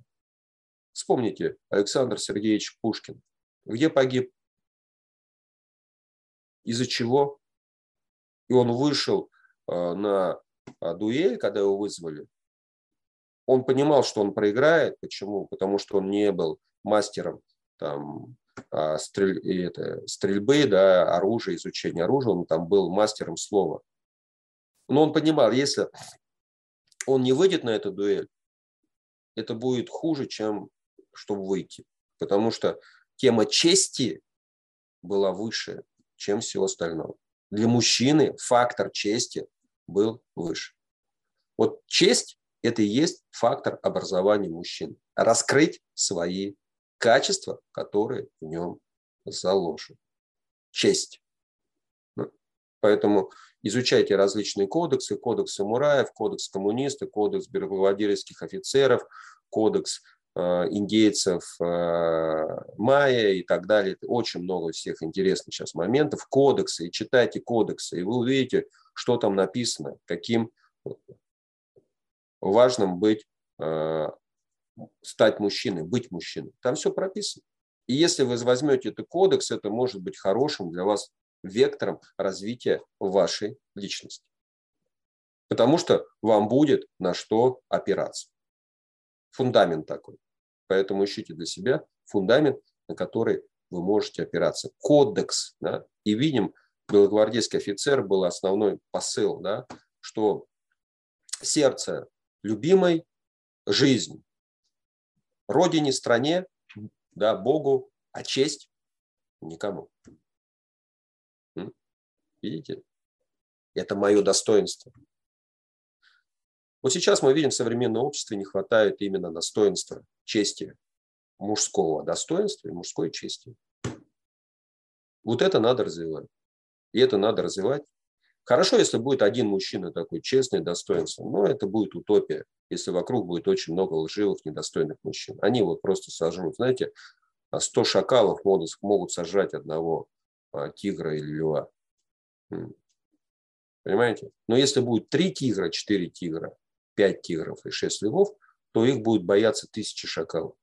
[0.91, 3.19] Вспомните, Александр Сергеевич Пушкин.
[3.65, 4.31] Где погиб?
[6.69, 7.39] Из-за чего?
[8.47, 9.31] И он вышел
[9.65, 10.39] а, на
[10.79, 12.27] а, дуэль, когда его вызвали.
[13.47, 14.99] Он понимал, что он проиграет.
[14.99, 15.47] Почему?
[15.47, 17.41] Потому что он не был мастером
[17.77, 18.35] там,
[18.69, 22.33] а, стрель, это, стрельбы, да, оружия, изучения оружия.
[22.33, 23.81] Он там был мастером слова.
[24.87, 25.87] Но он понимал, если
[27.07, 28.27] он не выйдет на эту дуэль,
[29.35, 30.69] это будет хуже, чем
[31.15, 31.83] чтобы выйти.
[32.19, 32.79] Потому что
[33.15, 34.21] тема чести
[35.01, 35.83] была выше,
[36.19, 37.15] чем всего остального.
[37.49, 39.47] Для мужчины фактор чести
[39.87, 40.73] был выше.
[41.57, 44.97] Вот честь– это и есть фактор образования мужчин.
[45.15, 46.55] Раскрыть свои
[46.97, 48.79] качества, которые в нем
[49.25, 49.97] заложены.
[50.71, 51.21] Честь.
[52.15, 52.31] Ну,
[52.81, 53.31] поэтому
[53.63, 59.01] изучайте различные кодексы, кодекс самураев, кодекс коммунистов, кодекс белогвардейских офицеров,
[59.49, 60.01] кодекс
[60.71, 62.47] индейцев э,
[62.77, 63.97] майя и так далее.
[64.03, 66.25] Очень много всех интересных сейчас моментов.
[66.27, 70.51] Кодексы, и читайте кодексы, и вы увидите, что там написано, каким
[72.41, 73.25] важным быть,
[73.59, 74.07] э,
[75.01, 76.53] стать мужчиной, быть мужчиной.
[76.61, 77.43] Там все прописано.
[77.87, 81.11] И если вы возьмете этот кодекс, это может быть хорошим для вас
[81.43, 84.25] вектором развития вашей личности.
[85.47, 88.29] Потому что вам будет на что опираться.
[89.31, 90.17] Фундамент такой.
[90.69, 93.41] Поэтому ищите для себя фундамент, на который
[93.71, 94.69] вы можете опираться.
[94.77, 95.55] Кодекс.
[95.59, 95.83] Да?
[96.03, 96.53] И видим,
[96.87, 99.65] белогвардейский офицер был основной посыл, да,
[99.99, 100.45] что
[101.41, 102.07] сердце
[102.43, 103.03] любимой,
[103.65, 104.23] жизнь,
[105.47, 106.45] родине, стране,
[107.13, 108.69] да, Богу, а честь
[109.41, 109.89] никому.
[112.43, 112.83] Видите?
[113.73, 114.93] Это мое достоинство.
[116.81, 120.75] Вот сейчас мы видим, в современном обществе не хватает именно достоинства, чести,
[121.37, 123.55] мужского достоинства и мужской чести.
[125.23, 126.27] Вот это надо развивать.
[126.93, 127.83] И это надо развивать.
[128.45, 133.47] Хорошо, если будет один мужчина такой честный, достоинственный, но это будет утопия, если вокруг будет
[133.47, 135.37] очень много лживых, недостойных мужчин.
[135.41, 136.55] Они вот просто сожрут.
[136.55, 136.91] Знаете,
[137.55, 140.07] 100 шакалов могут, могут сожрать одного
[140.51, 141.69] а, тигра или льва.
[143.83, 144.31] Понимаете?
[144.47, 146.55] Но если будет три тигра, четыре тигра,
[146.99, 148.35] 5 тигров и 6 львов,
[148.73, 150.55] то их будет бояться тысячи шакалов.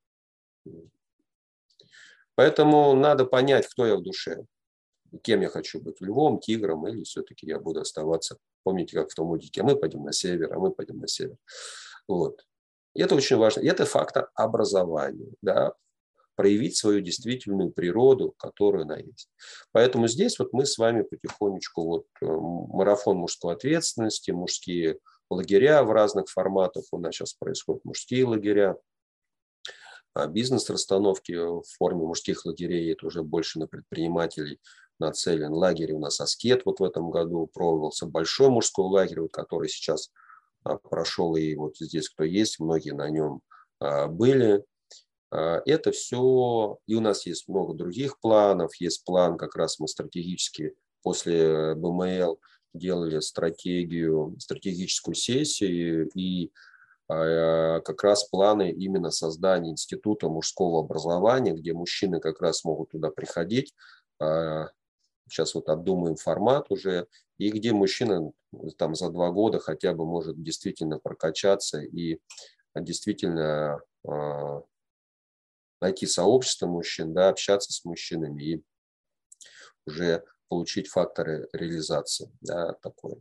[2.35, 4.45] Поэтому надо понять, кто я в душе.
[5.23, 8.37] Кем я хочу быть, львом, тигром, или все-таки я буду оставаться.
[8.65, 11.39] Помните, как в том мультике, мы пойдем на север, а мы пойдем на север.
[12.07, 12.45] Вот.
[12.93, 13.61] И это очень важно.
[13.61, 15.33] И это фактор образования.
[15.41, 15.73] Да?
[16.35, 19.31] проявить свою действительную природу, которую она есть.
[19.73, 24.99] Поэтому здесь вот мы с вами потихонечку, вот э, марафон мужской ответственности, мужские
[25.31, 28.77] лагеря в разных форматах, у нас сейчас происходят мужские лагеря,
[30.15, 34.61] а бизнес-расстановки в форме мужских лагерей, это уже больше на предпринимателей
[34.99, 35.53] нацелен.
[35.53, 40.11] Лагерь у нас Аскет вот в этом году проводился, большой мужской лагерь, вот, который сейчас
[40.65, 43.43] а, прошел, и вот здесь кто есть, многие на нем
[43.79, 44.65] а, были.
[45.29, 48.77] Это все, и у нас есть много других планов.
[48.77, 52.39] Есть план, как раз мы стратегически после БМЛ
[52.77, 56.51] делали стратегию, стратегическую сессию, и
[57.09, 63.11] а, как раз планы именно создания института мужского образования, где мужчины как раз могут туда
[63.11, 63.75] приходить.
[65.29, 67.09] Сейчас вот обдумаем формат уже,
[67.39, 68.33] и где мужчина
[68.79, 72.21] там за два года хотя бы может действительно прокачаться и
[72.75, 73.81] действительно
[75.81, 78.63] найти сообщество мужчин, да, общаться с мужчинами и
[79.87, 83.17] уже получить факторы реализации, да, такое.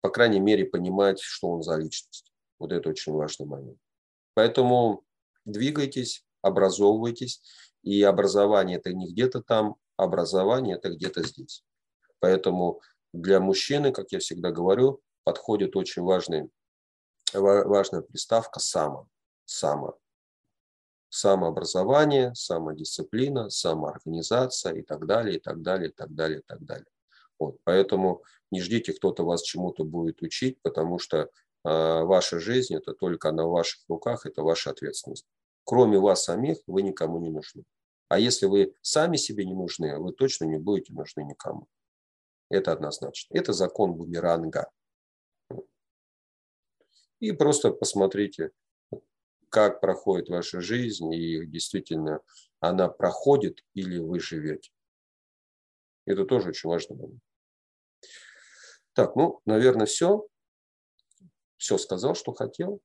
[0.00, 2.32] По крайней мере, понимать, что он за личность.
[2.58, 3.78] Вот это очень важный момент.
[4.34, 5.04] Поэтому
[5.44, 7.42] двигайтесь, образовывайтесь,
[7.82, 11.64] и образование это не где-то там, образование это где-то здесь.
[12.20, 12.80] Поэтому
[13.12, 16.50] для мужчины, как я всегда говорю, подходит очень важный,
[17.32, 19.08] важная приставка «само».
[19.44, 19.98] «Само»
[21.16, 26.86] самообразование, самодисциплина, самоорганизация и так далее, и так далее, и так далее, и так далее.
[27.38, 31.28] Вот, поэтому не ждите, кто-то вас чему-то будет учить, потому что э,
[31.64, 35.26] ваша жизнь– это только на ваших руках, это ваша ответственность.
[35.64, 37.64] Кроме вас самих вы никому не нужны.
[38.08, 41.66] А если вы сами себе не нужны, вы точно не будете нужны никому.
[42.50, 43.34] Это однозначно.
[43.34, 44.70] Это закон бумеранга.
[47.20, 48.52] И просто посмотрите,
[49.48, 52.20] как проходит ваша жизнь, и действительно
[52.60, 54.70] она проходит или вы живете.
[56.04, 56.96] Это тоже очень важно.
[58.92, 60.26] Так, ну, наверное, все.
[61.56, 62.80] Все сказал, что хотел.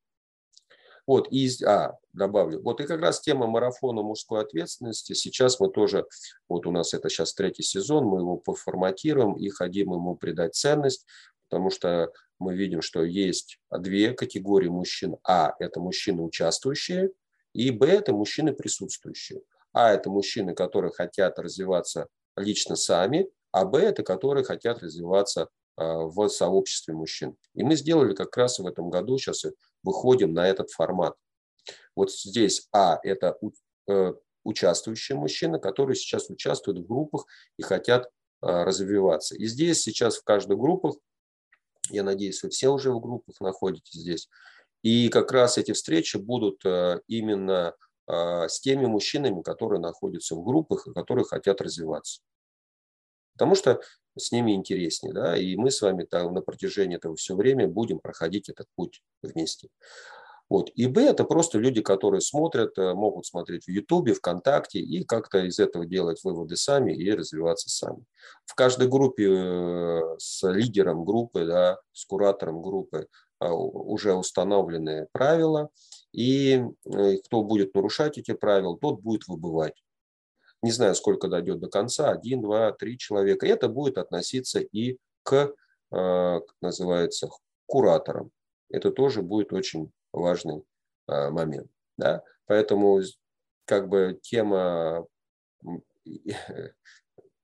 [1.08, 6.06] Вот, и, а, добавлю, вот и как раз тема марафона мужской ответственности, сейчас мы тоже,
[6.48, 11.08] вот у нас это сейчас третий сезон, мы его поформатируем и хотим ему придать ценность,
[11.50, 12.12] потому что
[12.42, 15.18] мы видим, что есть две категории мужчин.
[15.24, 17.12] А– это мужчины участвующие,
[17.54, 19.42] и Б– это мужчины присутствующие.
[19.74, 26.06] А– это мужчины, которые хотят развиваться лично сами, а Б– это которые хотят развиваться а,
[26.06, 27.38] в сообществе мужчин.
[27.54, 29.46] И мы сделали как раз в этом году, сейчас
[29.84, 31.16] выходим на этот формат.
[31.96, 33.38] Вот здесь А– это
[33.88, 34.14] э,
[34.44, 37.26] участвующие мужчины, которые сейчас участвуют в группах
[37.58, 38.10] и хотят
[38.42, 39.36] а, развиваться.
[39.36, 40.90] И здесь сейчас в каждой группе
[41.90, 44.30] я надеюсь, вы все уже в группах находитесь здесь.
[44.84, 47.76] И как раз эти встречи будут э, именно
[48.08, 52.22] э, с теми мужчинами, которые находятся в группах и которые хотят развиваться.
[53.34, 53.82] Потому что
[54.18, 58.00] с ними интереснее, да, и мы с вами там на протяжении этого все время будем
[58.00, 59.70] проходить этот путь вместе.
[60.52, 60.70] Вот.
[60.76, 65.38] И Б– это просто люди, которые смотрят, э, могут смотреть в Ютубе, ВКонтакте и как-то
[65.46, 68.04] из этого делать выводы сами и развиваться сами.
[68.46, 73.08] В каждой группе э, с лидером группы, да, с куратором группы
[73.40, 75.70] а, уже установлены правила,
[76.12, 79.82] и э, кто будет нарушать эти правила, тот будет выбывать.
[80.62, 83.48] Не знаю, сколько дойдет до конца, один, два, три человека.
[83.48, 85.54] Это будет относиться и к,
[85.92, 87.30] как называется,
[87.68, 88.32] кураторам.
[88.70, 90.64] Это тоже будет очень важный
[91.08, 91.70] а, момент.
[91.98, 92.24] Да?
[92.46, 93.02] Поэтому
[93.66, 95.08] как бы тема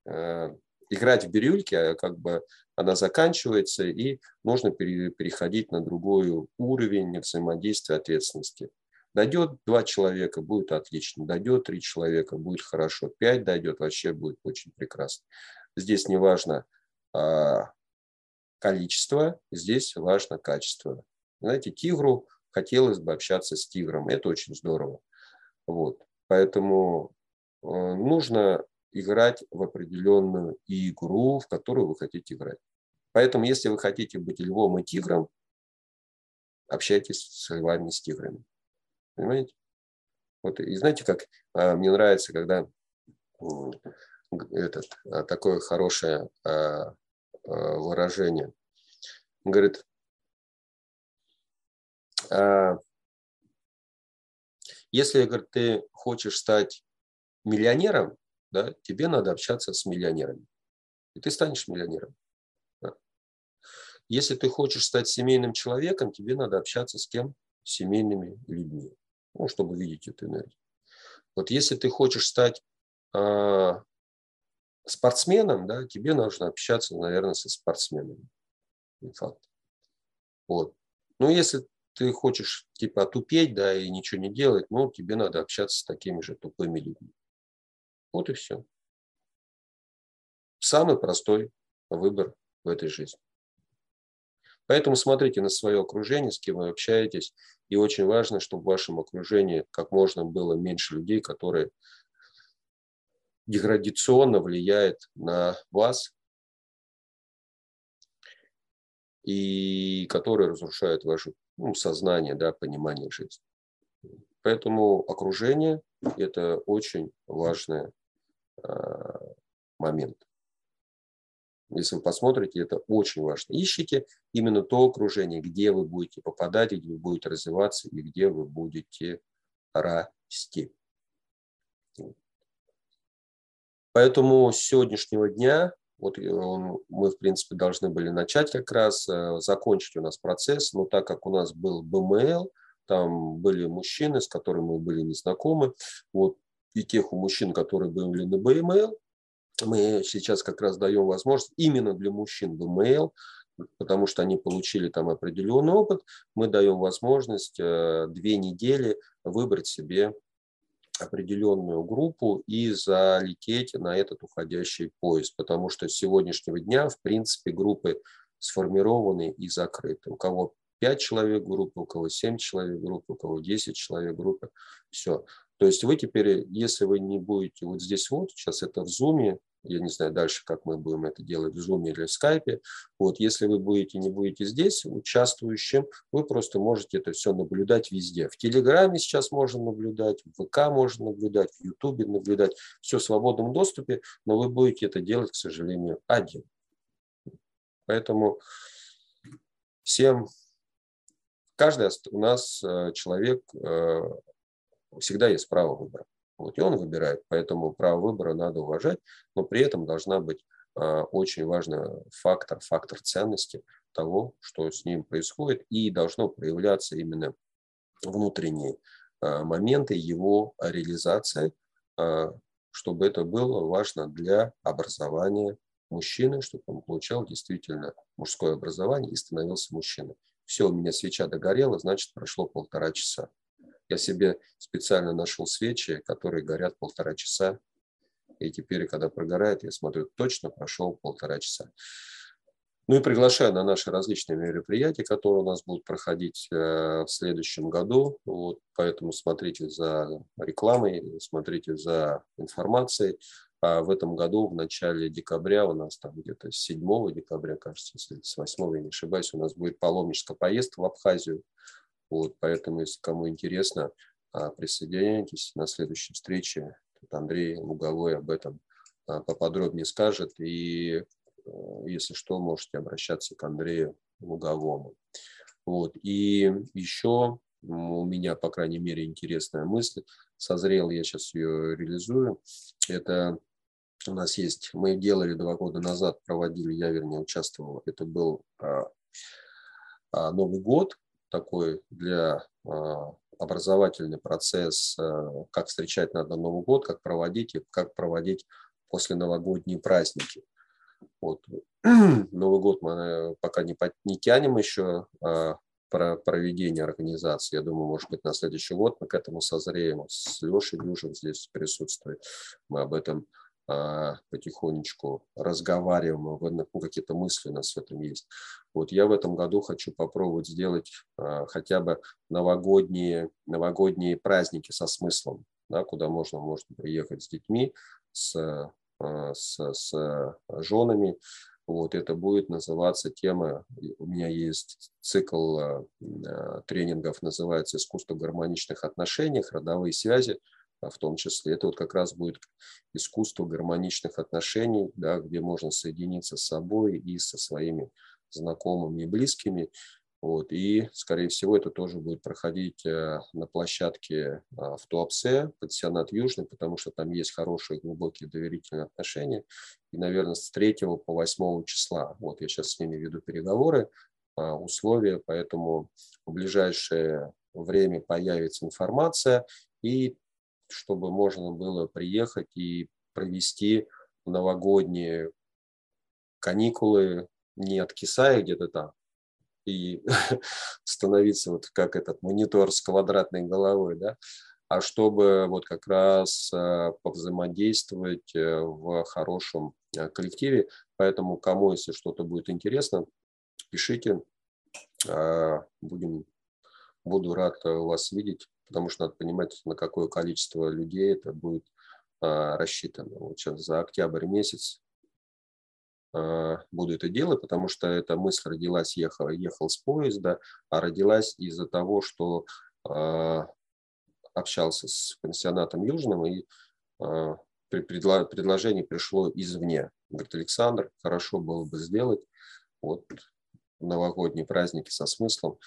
[0.06, 0.56] э,
[0.89, 2.44] играть в бирюльки, а, как бы
[2.76, 8.69] она заканчивается, и нужно переходить на другой уровень взаимодействия ответственности.
[9.14, 11.26] Дойдет два человека, будет отлично.
[11.26, 13.11] Дойдет три человека, будет хорошо.
[13.18, 15.26] Пять дойдет, вообще будет очень прекрасно.
[15.76, 16.65] Здесь не важно
[17.14, 17.72] а,
[18.60, 21.03] количество, здесь важно качество.
[21.41, 22.27] Знаете, тигру
[22.57, 24.07] хотелось бы общаться с тигром.
[24.07, 24.99] Это очень здорово.
[25.67, 26.01] Вот.
[26.27, 27.11] Поэтому
[27.61, 32.57] э, нужно играть в определенную игру, в которую вы хотите играть.
[33.11, 35.29] Поэтому, если вы хотите быть львом и тигром,
[36.67, 38.43] общайтесь с львами с тиграми.
[39.15, 39.53] Понимаете?
[40.41, 42.67] Вот, и знаете, как а, мне нравится, когда
[44.51, 46.93] этот, а, такое хорошее а,
[47.43, 48.51] выражение.
[49.43, 49.86] Он говорит, а,
[54.91, 56.83] если, говорит, ты хочешь стать
[57.43, 58.17] миллионером,
[58.51, 60.45] да, тебе надо общаться с миллионерами.
[61.13, 62.15] И ты станешь миллионером.
[64.09, 67.35] Если ты хочешь стать семейным человеком, тебе надо общаться с кем?
[67.63, 68.93] С семейными людьми.
[69.33, 70.57] Ну, чтобы видеть эту энергию.
[71.35, 72.63] Вот если ты хочешь стать
[73.13, 73.71] э,
[74.85, 78.27] спортсменом, да, тебе нужно общаться, наверное, со спортсменами.
[79.01, 79.43] Не факт.
[80.47, 80.73] Вот.
[81.19, 81.67] Ну, если
[81.98, 86.22] ты хочешь типа тупеть, да, и ничего не делать, ну, тебе надо общаться с такими
[86.22, 87.11] же тупыми людьми.
[88.14, 88.64] Вот и все.
[90.60, 91.49] Самый простой
[91.90, 93.19] выбор в этой жизни.
[94.68, 97.34] Поэтому смотрите на свое окружение, с кем вы общаетесь.
[97.69, 101.72] И очень важно, чтобы в вашем окружении как можно было меньше людей, которые
[103.48, 106.14] деградационно влияют на вас
[109.24, 113.43] и которые разрушают ваше ну, сознание, да, понимание жизни.
[114.41, 115.81] Поэтому окружение–
[116.17, 117.91] это очень важный
[118.63, 119.34] э,
[119.77, 120.17] момент.
[121.69, 123.53] Если вы посмотрите, это очень важно.
[123.53, 128.45] Ищите именно то окружение, где вы будете попадать, где вы будете развиваться и где вы
[128.45, 129.19] будете
[129.73, 130.71] расти.
[133.91, 136.30] Поэтому с сегодняшнего дня, вот э,
[136.90, 141.07] мы, в принципе, должны были начать как раз, э, закончить у нас процесс, но так
[141.07, 142.52] как у нас был БМЛ,
[142.86, 145.74] там были мужчины, с которыми мы были незнакомы,
[146.14, 146.38] вот,
[146.74, 148.98] и тех у мужчин, которые были на БМЛ,
[149.65, 153.14] мы сейчас как раз даем возможность именно для мужчин БМЛ,
[153.78, 156.02] потому что они получили там определенный опыт,
[156.36, 160.14] мы даем возможность э, две недели выбрать себе
[160.99, 167.52] определенную группу и залететь на этот уходящий поезд, потому что с сегодняшнего дня, в принципе,
[167.52, 168.02] группы
[168.40, 170.10] сформированы и закрыты.
[170.10, 174.49] У кого 5 человек группы, у кого 7 человек группы, у кого 10 человек группы.
[174.90, 175.26] Все.
[175.57, 179.40] То есть вы теперь, если вы не будете вот здесь вот, сейчас это в Zoom,
[179.63, 182.61] я не знаю дальше, как мы будем это делать в Zoom или в Skype.
[182.99, 188.29] Вот, если вы будете, не будете здесь участвующим, вы просто можете это все наблюдать везде.
[188.29, 192.55] В Телеграме сейчас можно наблюдать, в ВК можно наблюдать, в Ютубе наблюдать.
[192.81, 196.43] Все в свободном доступе, но вы будете это делать, к сожалению, один.
[197.85, 198.39] Поэтому
[199.84, 200.27] всем,
[201.55, 204.01] каждый у нас э, человек, э,
[204.99, 206.05] всегда есть право выбора.
[206.38, 208.99] Вот, и он выбирает, поэтому право выбора надо уважать,
[209.35, 210.45] но при этом должна быть
[210.76, 211.80] а, очень важный
[212.11, 217.34] фактор, фактор ценности того, что с ним происходит, и должно проявляться именно
[218.05, 218.77] внутренние
[219.19, 221.53] а, моменты его реализации,
[221.97, 222.31] а,
[222.69, 225.57] чтобы это было важно для образования
[225.89, 230.15] мужчины, чтобы он получал действительно мужское образование и становился мужчиной.
[230.45, 233.30] Все, у меня свеча догорела, значит, прошло полтора часа.
[233.89, 237.59] Я себе специально нашел свечи, которые горят полтора часа.
[238.39, 241.72] И теперь, когда прогорает, я смотрю, точно прошел полтора часа.
[242.89, 247.69] Ну и приглашаю на наши различные мероприятия, которые у нас будут проходить э, в следующем
[247.69, 248.18] году.
[248.23, 250.07] Вот, поэтому смотрите за
[250.38, 253.19] рекламой, смотрите за информацией.
[253.59, 256.80] А в этом году, в начале декабря, у нас там где-то 7
[257.11, 261.43] декабря, кажется, с 8 я не ошибаюсь, у нас будет паломническая поездка в Абхазию.
[262.09, 263.91] Вот, поэтому, если кому интересно,
[264.31, 266.75] а, присоединяйтесь на следующей встрече.
[266.99, 268.59] Тут Андрей Луговой об этом
[269.07, 270.39] а, поподробнее скажет.
[270.39, 271.03] И э,
[271.85, 274.95] если что, можете обращаться к Андрею Луговому.
[275.65, 275.95] Вот.
[276.01, 280.03] И еще у меня, по крайней мере, интересная мысль.
[280.38, 282.39] Созрел, я сейчас ее реализую.
[282.89, 283.38] Это
[284.07, 288.91] у нас есть, мы делали два года назад, проводили, я вернее участвовал, это был а,
[290.31, 290.97] Новый год,
[291.29, 297.93] такой для а, образовательный процесс, а, как встречать надо Новый год, как проводить и как
[297.95, 298.45] проводить
[298.89, 300.43] после новогодние праздники.
[301.21, 301.43] Вот.
[301.83, 303.75] Новый год мы пока не,
[304.05, 305.57] не тянем еще а,
[305.89, 307.57] про проведение организации.
[307.57, 310.03] Я думаю, может быть, на следующий год мы к этому созреем.
[310.07, 312.21] С Лешей Дюжев здесь присутствует.
[312.69, 313.25] Мы об этом
[313.68, 318.27] потихонечку разговариваем, ну, какие-то мысли у нас в этом есть.
[318.73, 321.99] Вот я в этом году хочу попробовать сделать а, хотя бы
[322.30, 327.73] новогодние, новогодние праздники со смыслом, да, куда можно, можно приехать с детьми,
[328.14, 328.35] с,
[328.99, 331.18] а, с, с женами.
[331.65, 333.65] Вот это будет называться тема,
[333.98, 335.60] у меня есть цикл
[336.65, 340.39] тренингов, называется «Искусство гармоничных отношений, родовые связи».
[340.81, 341.53] А, в том числе.
[341.53, 342.37] Это вот как раз будет
[342.93, 347.89] искусство гармоничных отношений, да, где можно соединиться с собой и со своими
[348.29, 349.69] знакомыми и близкими.
[350.21, 350.51] Вот.
[350.51, 356.45] И, скорее всего, это тоже будет проходить э, на площадке а, в Туапсе, пансионат Южный,
[356.45, 359.43] потому что там есть хорошие, глубокие доверительные отношения.
[359.93, 360.75] И, наверное, с 3
[361.05, 362.15] по 8 числа.
[362.19, 363.89] Вот я сейчас с ними веду переговоры,
[364.35, 365.89] а, условия, поэтому
[366.25, 369.45] в ближайшее время появится информация.
[369.83, 370.17] И
[370.69, 373.88] чтобы можно было приехать и провести
[374.26, 375.31] новогодние
[376.39, 378.91] каникулы, не откисая где-то там,
[379.65, 380.03] и
[380.84, 384.18] становиться вот как этот монитор с квадратной головой, да,
[384.69, 390.68] а чтобы вот как раз э, повзаимодействовать э, в хорошем э, коллективе.
[390.98, 393.06] Поэтому кому, если что-то будет интересно,
[393.69, 394.22] пишите.
[395.07, 396.26] А, будем,
[397.06, 401.65] буду рад вас видеть, потому что надо понимать, на какое количество людей это будет
[402.22, 403.18] а, рассчитано.
[403.18, 404.81] Вот сейчас за октябрь месяц
[406.14, 410.39] а, буду это делать, потому что эта мысль родилась, ехал, ехал с поезда,
[410.69, 412.45] а родилась из-за того, что
[414.34, 416.45] общался с пансионатом Южным, и
[417.69, 419.91] предложение пришло извне.
[420.10, 422.22] Говорит, Александр, хорошо было бы сделать
[422.81, 423.03] вот
[423.81, 425.57] новогодние праздники со смыслом,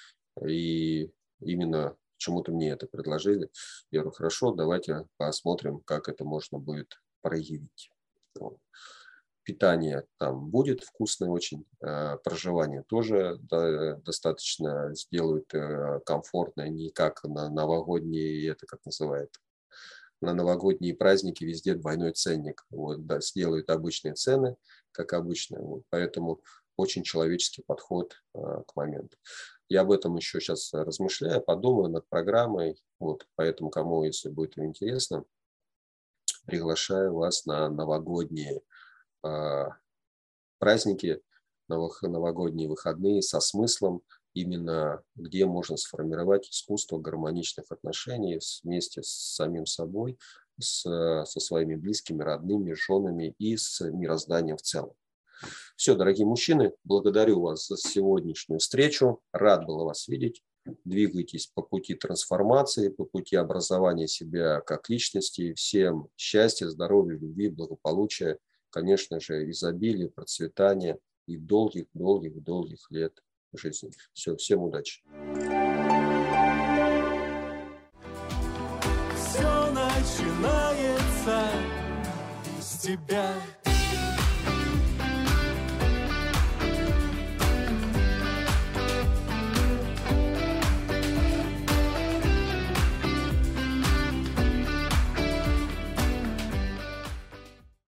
[0.43, 1.11] и
[1.41, 3.49] именно почему-то мне это предложили.
[3.91, 7.91] Я говорю, хорошо, давайте посмотрим, как это можно будет проявить
[9.43, 13.39] питание там будет вкусное очень, э, проживание тоже
[14.05, 19.31] достаточно сделают э, комфортное, не как на новогодние, это как называют,
[20.21, 22.65] на новогодние праздники везде двойной ценник.
[22.71, 24.57] Вот, да, сделают обычные цены,
[24.93, 25.59] как обычно.
[25.61, 26.43] Вот, поэтому
[26.77, 29.17] очень человеческий подход э, к моменту.
[29.71, 32.77] Я об этом еще сейчас размышляю, подумаю над программой.
[32.99, 35.25] Вот, поэтому, кому, если будет интересно,
[36.45, 38.63] приглашаю вас на новогодние
[39.23, 39.77] а,
[40.59, 41.23] праздники,
[41.69, 44.03] новогодние выходные со смыслом,
[44.35, 50.19] именно где можно сформировать искусство гармоничных отношений вместе с самим собой,
[50.59, 54.95] с, со своими близкими, родными, женами и с мирозданием в целом.
[55.77, 59.21] Все, дорогие мужчины, благодарю вас за сегодняшнюю встречу.
[59.33, 60.43] Рад был вас видеть.
[60.85, 65.55] Двигайтесь по пути трансформации, по пути образования себя как личности.
[65.55, 68.39] Всем счастья, здоровья, любви, благополучия
[68.71, 73.13] конечно же, изобилие, процветание и долгих-долгих-долгих лет
[73.53, 73.91] жизни.
[74.13, 75.03] Все, всем удачи.
[79.17, 81.51] Все начинается
[82.61, 83.35] с тебя.